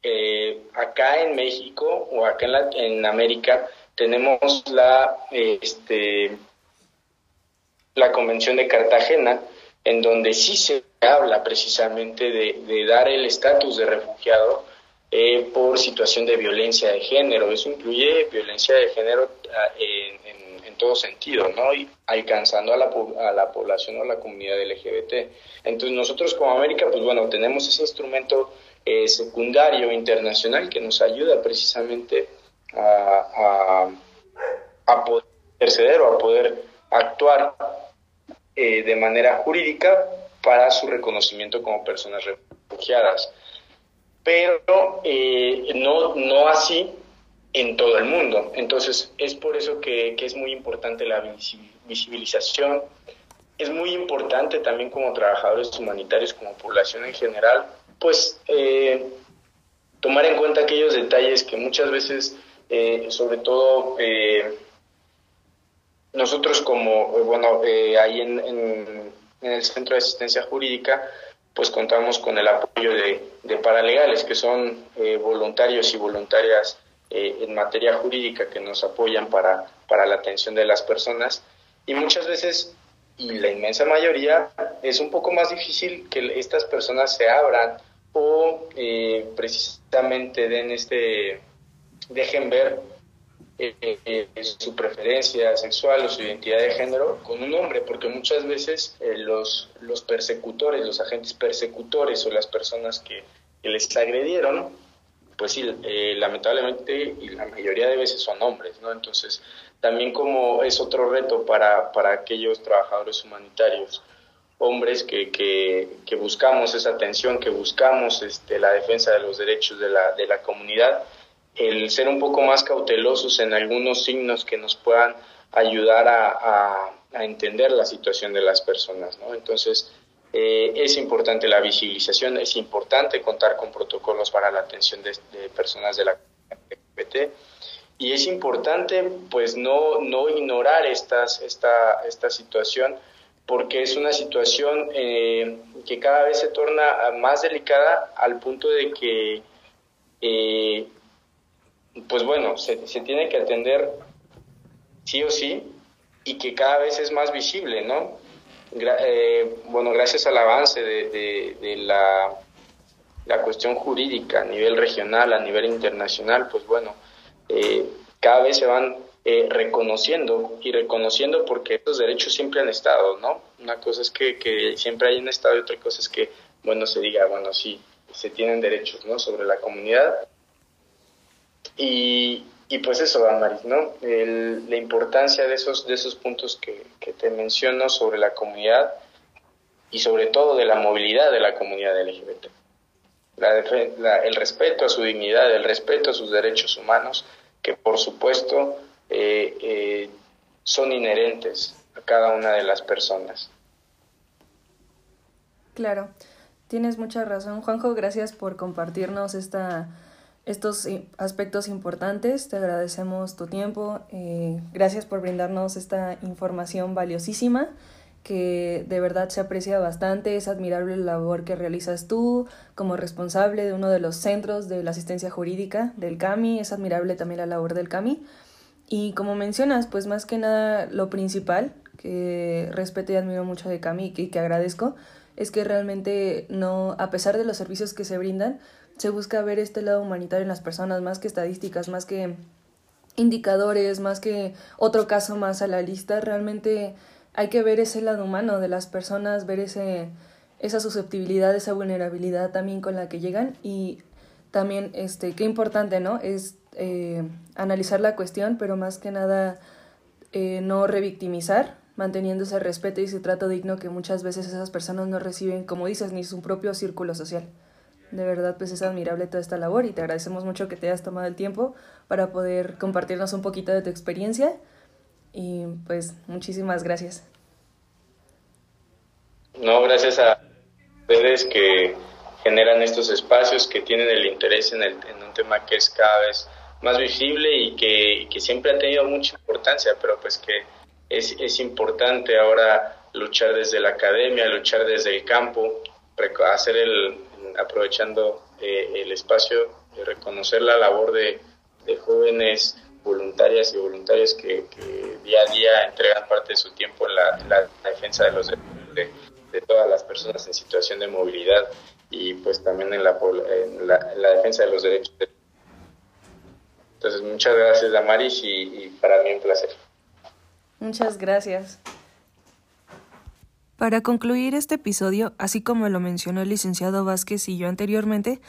Eh, 0.03 0.63
acá 0.75 1.23
en 1.23 1.35
México 1.35 2.09
o 2.13 2.25
acá 2.25 2.47
en, 2.73 3.05
América 3.05 3.67
tenemos 3.97 4.63
la, 4.71 5.17
este, 5.33 6.37
la 7.95 8.13
Convención 8.13 8.57
de 8.57 8.69
Cartagena, 8.69 9.41
en 9.83 10.01
donde 10.01 10.33
sí 10.35 10.57
se 10.57 10.85
habla 11.01 11.43
precisamente 11.43 12.31
de, 12.31 12.87
dar 12.87 13.09
el 13.09 13.25
estatus 13.25 13.77
de 13.79 13.87
refugiado 13.87 14.65
eh, 15.11 15.51
por 15.53 15.79
situación 15.79 16.27
de 16.27 16.37
violencia 16.37 16.93
de 16.93 17.01
género. 17.01 17.51
Eso 17.51 17.71
incluye 17.71 18.29
violencia 18.31 18.77
de 18.77 18.91
género 18.91 19.29
ah, 19.53 19.73
en, 19.79 20.19
todo 20.77 20.95
sentido, 20.95 21.49
¿no? 21.57 21.75
Y 21.75 21.89
alcanzando 22.07 22.73
a 22.73 22.77
la, 22.77 22.85
a 22.85 23.33
la 23.33 23.51
población 23.51 23.99
o 23.99 24.03
a 24.05 24.07
la 24.07 24.21
comunidad 24.21 24.63
LGBT. 24.63 25.29
Entonces 25.65 25.91
nosotros 25.91 26.35
como 26.35 26.53
América, 26.53 26.87
pues 26.89 27.03
bueno, 27.03 27.29
tenemos 27.29 27.67
ese 27.67 27.83
instrumento 27.83 28.53
eh, 28.89 29.09
secundario 29.09 29.93
internacional 29.93 30.69
que 30.69 30.81
nos 30.81 31.03
ayuda 31.03 31.43
precisamente 31.43 32.29
a, 32.75 33.91
a 34.87 35.05
poder 35.05 35.25
interceder 35.53 36.01
o 36.01 36.15
a 36.15 36.19
poder 36.19 36.65
actuar 36.91 37.55
eh, 38.57 38.83
de 38.83 38.97
manera 38.97 39.37
jurídica 39.39 40.07
para 40.43 40.71
su 40.71 40.87
reconocimiento 40.87 41.63
como 41.63 41.85
personas 41.85 42.25
refugiadas. 42.25 43.33
Pero 44.23 45.01
eh, 45.05 45.73
no, 45.75 46.15
no 46.15 46.49
así 46.49 46.91
en 47.53 47.77
todo 47.77 47.99
el 47.99 48.05
mundo. 48.05 48.53
Entonces, 48.55 49.13
es 49.19 49.35
por 49.35 49.57
eso 49.57 49.81
que, 49.81 50.17
es 50.19 50.35
muy 50.35 50.53
importante 50.53 51.07
la 51.07 51.23
visibilización. 51.87 52.83
Es 53.59 53.71
muy 53.71 53.91
importante 53.91 54.61
también 54.61 54.91
como 54.91 55.13
trabajadores 55.13 55.77
humanitarios, 55.79 56.35
como 56.35 56.53
población 56.55 57.05
en 57.05 57.15
general, 57.15 57.67
pues 57.99 58.41
eh, 58.47 59.07
tomar 60.01 60.25
en 60.27 60.37
cuenta 60.37 60.63
aquellos 60.63 60.95
detalles 60.95 61.43
que 61.43 61.57
muchas 61.57 61.91
veces, 61.91 62.37
eh, 62.69 63.07
sobre 63.11 63.39
todo 63.39 63.97
nosotros 66.13 66.63
como, 66.63 67.09
bueno, 67.25 67.63
ahí 68.01 68.21
en, 68.21 68.41
en, 68.41 69.13
el 69.41 69.63
Centro 69.63 69.95
de 69.95 69.99
Asistencia 69.99 70.43
Jurídica, 70.43 71.09
pues 71.55 71.71
contamos 71.71 72.19
con 72.19 72.39
el 72.39 72.49
apoyo 72.49 72.93
de, 72.93 73.23
de 73.43 73.57
paralegales, 73.59 74.25
que 74.25 74.35
son 74.35 74.85
voluntarios 75.21 75.93
y 75.95 75.97
voluntarias 75.97 76.79
eh, 77.11 77.39
en 77.41 77.55
materia 77.55 77.95
jurídica 77.95 78.51
que 78.51 78.61
nos 78.61 78.85
apoyan 78.85 79.31
para, 79.31 79.65
para 79.89 80.05
la 80.05 80.17
atención 80.17 80.55
de 80.55 80.67
las 80.67 80.83
personas. 80.83 81.43
Y 81.87 81.95
muchas 81.95 82.27
veces 82.27 82.77
y 83.19 83.33
la 83.33 83.51
inmensa 83.51 83.85
mayoría 83.85 84.51
es 84.83 85.01
un 85.01 85.11
poco 85.11 85.33
más 85.33 85.51
difícil 85.51 86.09
que 86.09 86.39
estas 86.39 86.65
personas 86.65 87.17
se 87.17 87.29
abran 87.29 87.77
o 88.13 88.69
eh, 88.77 89.29
precisamente 89.37 90.49
den 90.49 90.71
este 90.71 91.41
dejen 92.09 92.49
ver 92.49 92.81
eh, 93.59 94.29
su 94.59 94.75
preferencia 94.75 95.57
sexual 95.57 96.07
o 96.07 96.09
su 96.09 96.23
identidad 96.23 96.59
de 96.61 96.71
género 96.71 97.19
con 97.25 97.43
un 97.43 97.53
hombre, 97.55 97.81
porque 97.81 98.09
muchas 98.09 98.47
veces 98.47 98.97
los, 99.01 99.69
los 99.81 100.01
persecutores, 100.03 100.87
los 100.87 101.01
agentes 101.01 101.35
persecutores 101.35 102.25
o 102.25 102.31
las 102.31 102.47
personas 102.47 103.01
que, 103.01 103.25
que 103.61 103.69
les 103.69 103.95
agredieron 103.97 104.73
pues 105.39 105.53
sí, 105.53 105.65
eh, 105.85 106.15
lamentablemente 106.19 107.15
y 107.21 107.29
la 107.29 107.47
mayoría 107.47 107.89
de 107.89 107.97
veces 107.97 108.21
son 108.21 108.43
hombres, 108.43 108.81
¿no? 108.83 108.91
Entonces, 108.91 109.41
también 109.81 110.13
como 110.13 110.63
es 110.63 110.81
otro 110.81 111.11
reto 111.11 111.45
para, 111.45 111.93
para 111.93 112.13
aquellos 112.13 112.63
trabajadores 112.63 113.23
humanitarios, 113.25 114.03
hombres 114.59 115.05
que, 115.05 115.31
que, 115.31 116.17
buscamos 116.17 116.75
esa 116.75 116.91
atención, 116.91 117.39
que 117.39 117.51
buscamos 117.51 118.23
este, 118.23 118.59
la 118.59 118.73
defensa 118.73 119.13
de 119.13 119.21
los 119.21 119.39
derechos 119.39 119.79
de 119.79 119.89
la, 119.89 120.13
de 120.13 120.27
la 120.27 120.43
comunidad, 120.43 121.05
el 121.55 121.91
ser 121.91 122.09
un 122.09 122.19
poco 122.19 122.43
más 122.43 122.63
cautelosos 122.65 123.39
en 123.41 123.55
algunos 123.55 124.05
signos 124.05 124.45
que 124.45 124.57
nos 124.57 124.77
puedan 124.77 125.15
ayudar 125.53 126.09
a, 126.09 126.91
a, 127.13 127.25
entender 127.25 127.71
la 127.73 127.85
situación 127.85 128.33
de 128.33 128.43
las 128.43 128.61
personas, 128.61 129.19
¿no? 129.19 129.35
Entonces, 129.35 129.91
eh, 130.33 130.73
es 130.77 130.97
importante 130.97 131.49
la 131.49 131.61
visibilización, 131.61 132.37
es 132.37 132.55
importante 132.57 133.21
contar 133.23 133.57
con 133.57 133.73
protocolos 133.73 134.31
para 134.31 134.51
la 134.51 134.61
atención 134.61 135.03
de, 135.03 135.13
personas 135.57 135.97
de 135.97 136.05
la 136.05 136.19
LGBT 136.51 137.33
y 137.99 138.13
es 138.13 138.27
importante 138.27 139.11
pues 139.31 139.57
no, 139.57 140.01
no 140.01 140.29
ignorar 140.29 140.87
estas, 140.87 141.43
esta, 141.43 142.01
esta 142.07 142.31
situación 142.31 142.95
porque 143.45 143.83
es 143.83 143.97
una 143.97 144.13
situación 144.13 144.89
eh, 144.95 145.59
que 145.87 145.99
cada 145.99 146.25
vez 146.25 146.39
se 146.39 146.49
torna 146.49 146.85
más 147.19 147.43
delicada 147.43 148.13
al 148.17 148.39
punto 148.39 148.69
de 148.69 148.93
que 148.93 149.43
eh, 150.21 150.87
pues 152.09 152.23
bueno, 152.23 152.57
se, 152.57 152.87
se 152.87 153.01
tiene 153.01 153.29
que 153.29 153.39
atender 153.39 153.91
sí 155.05 155.23
o 155.23 155.31
sí 155.31 155.63
y 156.25 156.39
que 156.39 156.55
cada 156.55 156.79
vez 156.79 156.99
es 156.99 157.11
más 157.11 157.33
visible, 157.33 157.83
¿no? 157.83 158.19
eh, 158.73 159.57
bueno, 159.67 159.91
gracias 159.91 160.27
al 160.27 160.37
avance 160.37 160.83
de, 160.83 161.57
de, 161.61 161.77
la, 161.79 162.31
la, 163.27 163.43
cuestión 163.43 163.75
jurídica 163.75 164.43
a 164.43 164.45
nivel 164.45 164.77
regional, 164.77 165.33
a 165.33 165.41
nivel 165.41 165.65
internacional, 165.65 166.49
pues 166.51 166.67
bueno, 166.67 166.95
eh, 167.49 167.87
cada 168.21 168.43
vez 168.43 168.59
se 168.59 168.67
van 168.67 168.97
eh, 169.25 169.47
reconociendo 169.51 170.59
y 170.63 170.73
reconociendo 170.73 171.45
porque 171.45 171.75
estos 171.75 171.99
derechos 171.99 172.35
siempre 172.35 172.61
han 172.61 172.69
estado, 172.69 173.19
¿no? 173.19 173.43
Una 173.61 173.77
cosa 173.77 174.03
es 174.03 174.11
que, 174.11 174.39
que 174.39 174.77
siempre 174.77 175.09
hay 175.09 175.19
un 175.19 175.29
estado 175.29 175.57
y 175.57 175.61
otra 175.61 175.77
cosa 175.77 176.01
es 176.01 176.09
que, 176.09 176.31
bueno, 176.63 176.87
se 176.87 177.01
diga, 177.01 177.27
bueno, 177.27 177.53
sí, 177.53 177.81
se 178.13 178.31
tienen 178.31 178.61
derechos, 178.61 179.05
¿no? 179.05 179.19
Sobre 179.19 179.45
la 179.45 179.57
comunidad. 179.57 180.29
Y, 181.77 182.45
pues 182.85 183.01
eso, 183.01 183.21
Damaris, 183.21 183.65
¿no? 183.65 183.95
la 184.01 184.77
importancia 184.77 185.47
de 185.47 185.55
esos, 185.55 185.87
de 185.87 185.95
esos 185.95 186.15
puntos 186.15 186.59
que, 186.61 186.87
te 187.13 187.31
menciono 187.31 187.89
sobre 187.89 188.19
la 188.19 188.35
comunidad 188.35 188.93
y 189.91 189.99
sobre 190.01 190.27
todo 190.27 190.57
de 190.57 190.67
la 190.67 190.75
movilidad 190.75 191.33
de 191.33 191.41
la 191.41 191.55
comunidad 191.55 191.99
LGBT. 192.01 192.47
La, 193.39 194.19
el 194.19 194.35
respeto 194.35 194.85
a 194.85 194.89
su 194.89 195.03
dignidad, 195.03 195.55
el 195.55 195.65
respeto 195.65 196.11
a 196.11 196.15
sus 196.15 196.31
derechos 196.31 196.77
humanos, 196.77 197.25
que 197.63 197.75
por 197.75 197.99
supuesto 197.99 198.77
eh, 199.11 199.57
eh, 199.63 200.11
son 200.65 200.93
inherentes 200.93 201.75
a 201.97 202.01
cada 202.01 202.35
una 202.35 202.53
de 202.53 202.65
las 202.65 202.83
personas. 202.83 203.51
Claro, 205.75 206.09
tienes 206.67 206.99
mucha 206.99 207.25
razón, 207.25 207.63
Juanjo. 207.63 207.95
Gracias 207.95 208.33
por 208.33 208.57
compartirnos 208.57 209.35
esta 209.35 209.89
estos 210.49 210.89
aspectos 211.19 211.69
importantes. 211.69 212.49
Te 212.49 212.57
agradecemos 212.57 213.37
tu 213.37 213.47
tiempo. 213.47 214.01
Eh, 214.11 214.59
gracias 214.73 215.05
por 215.05 215.21
brindarnos 215.21 215.77
esta 215.77 216.17
información 216.23 216.95
valiosísima 216.95 217.69
que 218.29 218.85
de 218.87 219.01
verdad 219.01 219.31
se 219.31 219.41
aprecia 219.41 219.79
bastante. 219.79 220.37
Es 220.37 220.49
admirable 220.49 220.99
la 220.99 221.15
labor 221.15 221.45
que 221.45 221.57
realizas 221.57 222.09
tú 222.09 222.47
como 222.75 222.95
responsable 222.95 223.65
de 223.65 223.73
uno 223.73 223.89
de 223.89 224.01
los 224.01 224.17
centros 224.17 224.69
de 224.69 224.83
la 224.83 224.91
asistencia 224.91 225.31
jurídica 225.31 225.95
del 225.97 226.19
CAMI. 226.19 226.61
Es 226.61 226.75
admirable 226.75 227.15
también 227.15 227.39
la 227.39 227.47
labor 227.47 227.73
del 227.73 227.89
CAMI. 227.89 228.23
Y 228.87 229.15
como 229.15 229.35
mencionas, 229.35 229.87
pues 229.87 230.07
más 230.07 230.27
que 230.27 230.37
nada 230.37 230.85
lo 230.91 231.09
principal 231.09 231.73
que 231.97 232.69
respeto 232.73 233.15
y 233.15 233.17
admiro 233.17 233.45
mucho 233.45 233.71
de 233.71 233.81
CAMI 233.81 234.13
y 234.15 234.29
que 234.29 234.39
agradezco 234.39 234.95
es 235.37 235.51
que 235.51 235.65
realmente 235.65 236.45
no, 236.51 236.97
a 236.99 237.09
pesar 237.09 237.39
de 237.39 237.47
los 237.47 237.57
servicios 237.57 237.95
que 237.95 238.05
se 238.05 238.19
brindan, 238.19 238.59
se 238.99 239.09
busca 239.09 239.41
ver 239.41 239.59
este 239.59 239.81
lado 239.81 240.03
humanitario 240.03 240.43
en 240.43 240.49
las 240.49 240.61
personas, 240.61 241.01
más 241.01 241.19
que 241.19 241.29
estadísticas, 241.29 241.89
más 241.89 242.05
que 242.05 242.37
indicadores, 243.17 244.01
más 244.01 244.21
que 244.21 244.53
otro 244.77 245.07
caso 245.07 245.35
más 245.37 245.63
a 245.63 245.67
la 245.67 245.81
lista, 245.81 246.21
realmente 246.21 246.95
hay 247.39 247.51
que 247.51 247.63
ver 247.63 247.79
ese 247.79 248.03
lado 248.03 248.25
humano 248.25 248.59
de 248.59 248.67
las 248.67 248.89
personas, 248.89 249.47
ver 249.47 249.61
ese, 249.61 250.09
esa 250.59 250.81
susceptibilidad, 250.81 251.55
esa 251.55 251.73
vulnerabilidad 251.73 252.51
también 252.51 252.81
con 252.81 252.97
la 252.97 253.09
que 253.09 253.21
llegan 253.21 253.57
y 253.63 253.99
también, 254.51 254.91
este, 254.93 255.33
qué 255.35 255.45
importante, 255.45 256.01
¿no? 256.01 256.19
Es 256.19 256.57
eh, 256.73 257.23
analizar 257.55 258.01
la 258.01 258.17
cuestión, 258.17 258.59
pero 258.59 258.77
más 258.77 258.99
que 258.99 259.13
nada 259.13 259.61
eh, 260.33 260.63
no 260.65 260.89
revictimizar, 260.89 261.77
manteniendo 261.95 262.43
ese 262.43 262.59
respeto 262.59 263.03
y 263.03 263.05
ese 263.05 263.21
trato 263.21 263.47
digno 263.47 263.77
que 263.77 263.89
muchas 263.89 264.25
veces 264.25 264.49
esas 264.49 264.73
personas 264.73 265.07
no 265.07 265.21
reciben, 265.21 265.63
como 265.63 265.87
dices, 265.87 266.11
ni 266.11 266.25
su 266.25 266.43
propio 266.43 266.75
círculo 266.75 267.15
social. 267.15 267.45
De 268.11 268.25
verdad, 268.25 268.57
pues 268.59 268.73
es 268.73 268.83
admirable 268.83 269.29
toda 269.29 269.41
esta 269.41 269.59
labor 269.59 269.85
y 269.85 269.93
te 269.93 270.01
agradecemos 270.01 270.45
mucho 270.45 270.67
que 270.67 270.75
te 270.75 270.89
hayas 270.89 271.05
tomado 271.05 271.29
el 271.29 271.37
tiempo 271.37 271.77
para 272.09 272.33
poder 272.33 272.79
compartirnos 272.79 273.33
un 273.33 273.43
poquito 273.43 273.71
de 273.71 273.83
tu 273.83 273.91
experiencia. 273.91 274.57
Y 275.41 275.67
pues 275.87 276.15
muchísimas 276.27 276.83
gracias. 276.83 277.25
No, 279.55 279.81
gracias 279.83 280.19
a 280.19 280.41
ustedes 281.03 281.45
que 281.45 281.95
generan 282.43 282.83
estos 282.83 283.09
espacios, 283.09 283.69
que 283.69 283.83
tienen 283.83 284.11
el 284.11 284.27
interés 284.27 284.73
en, 284.73 284.83
el, 284.83 284.95
en 284.95 285.23
un 285.23 285.33
tema 285.35 285.65
que 285.65 285.77
es 285.77 285.91
cada 285.91 286.27
vez 286.27 286.49
más 286.83 286.99
visible 286.99 287.57
y 287.57 287.77
que, 287.77 288.27
que 288.29 288.41
siempre 288.41 288.73
ha 288.73 288.79
tenido 288.81 289.05
mucha 289.05 289.37
importancia, 289.37 289.93
pero 290.01 290.19
pues 290.21 290.39
que 290.39 290.65
es, 291.09 291.37
es 291.39 291.61
importante 291.61 292.37
ahora 292.37 292.97
luchar 293.13 293.55
desde 293.55 293.79
la 293.79 293.91
academia, 293.91 294.45
luchar 294.47 294.87
desde 294.87 295.19
el 295.19 295.25
campo, 295.25 295.83
hacer 296.53 296.77
el, 296.77 297.17
aprovechando 297.61 298.43
eh, 298.61 298.91
el 298.93 299.13
espacio, 299.13 299.71
de 299.95 300.05
reconocer 300.05 300.63
la 300.63 300.77
labor 300.79 301.13
de, 301.13 301.41
jóvenes 302.05 302.77
voluntarias 303.09 303.73
y 303.75 303.79
voluntarios 303.79 304.35
que, 304.35 304.65
día 305.25 305.41
a 305.47 305.53
día 305.53 305.85
entregan 305.89 306.29
parte 306.29 306.53
de 306.53 306.57
su 306.57 306.71
tiempo 306.73 307.07
en 307.09 307.15
la, 307.49 307.69
defensa 307.85 308.25
de 308.25 308.33
los 308.33 308.49
de, 308.49 308.57
de, 309.53 309.61
todas 309.63 309.89
las 309.89 310.05
personas 310.05 310.47
en 310.47 310.55
situación 310.55 311.01
de 311.01 311.09
movilidad 311.09 311.69
y 312.11 312.35
pues 312.35 312.63
también 312.63 312.93
en 312.93 313.03
la, 313.03 313.19
en 313.65 313.87
la, 313.87 314.31
defensa 314.37 314.65
de 314.65 314.71
los 314.71 314.83
derechos. 314.83 315.13
Entonces, 316.95 317.23
muchas 317.23 317.57
gracias, 317.57 317.93
Damaris, 317.93 318.43
y, 318.43 318.85
y 318.85 318.89
para 319.01 319.23
mí 319.23 319.33
un 319.33 319.41
placer. 319.41 319.71
Muchas 320.81 321.17
gracias. 321.17 321.79
Para 323.79 324.01
concluir 324.01 324.57
este 324.57 324.75
episodio, 324.75 325.35
así 325.39 325.63
como 325.63 325.89
lo 325.89 326.01
mencionó 326.01 326.43
el 326.43 326.49
licenciado 326.49 327.05
Vázquez 327.05 327.49
y 327.49 327.59
yo 327.59 327.69
anteriormente, 327.69 328.41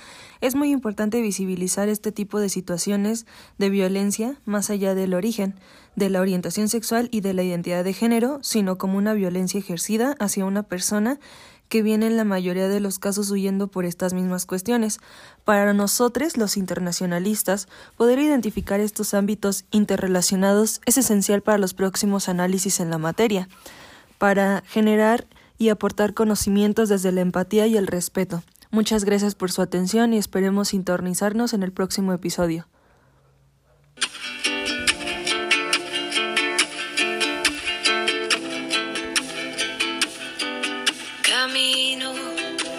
es 0.41 0.55
muy 0.55 0.71
importante 0.71 1.21
visibilizar 1.21 1.87
este 1.87 2.11
tipo 2.11 2.39
de 2.39 2.49
situaciones 2.49 3.27
de 3.59 3.69
violencia 3.69 4.41
más 4.45 4.71
allá 4.71 4.95
del 4.95 5.13
origen, 5.13 5.53
de 5.95 6.09
la 6.09 6.21
orientación 6.21 6.67
sexual 6.67 7.09
y 7.11 7.21
de 7.21 7.35
la 7.35 7.43
identidad 7.43 7.83
de 7.83 7.93
género, 7.93 8.39
sino 8.41 8.79
como 8.79 8.97
una 8.97 9.13
violencia 9.13 9.59
ejercida 9.59 10.15
hacia 10.19 10.45
una 10.45 10.63
persona 10.63 11.19
que 11.67 11.83
viene 11.83 12.07
en 12.07 12.17
la 12.17 12.23
mayoría 12.23 12.67
de 12.67 12.79
los 12.79 12.97
casos 12.97 13.29
huyendo 13.29 13.67
por 13.67 13.85
estas 13.85 14.15
mismas 14.15 14.47
cuestiones. 14.47 14.97
Para 15.45 15.73
nosotros, 15.75 16.37
los 16.37 16.57
internacionalistas, 16.57 17.67
poder 17.97 18.17
identificar 18.17 18.79
estos 18.79 19.13
ámbitos 19.13 19.65
interrelacionados 19.69 20.81
es 20.87 20.97
esencial 20.97 21.43
para 21.43 21.59
los 21.59 21.75
próximos 21.75 22.29
análisis 22.29 22.79
en 22.79 22.89
la 22.89 22.97
materia 22.97 23.47
para 24.19 24.61
generar 24.67 25.25
y 25.57 25.69
aportar 25.69 26.13
conocimientos 26.13 26.89
desde 26.89 27.11
la 27.11 27.21
empatía 27.21 27.65
y 27.65 27.75
el 27.75 27.87
respeto. 27.87 28.43
Muchas 28.69 29.03
gracias 29.03 29.33
por 29.33 29.51
su 29.51 29.63
atención 29.63 30.13
y 30.13 30.19
esperemos 30.19 30.67
sintonizarnos 30.67 31.53
en 31.53 31.63
el 31.63 31.71
próximo 31.71 32.13
episodio. 32.13 32.67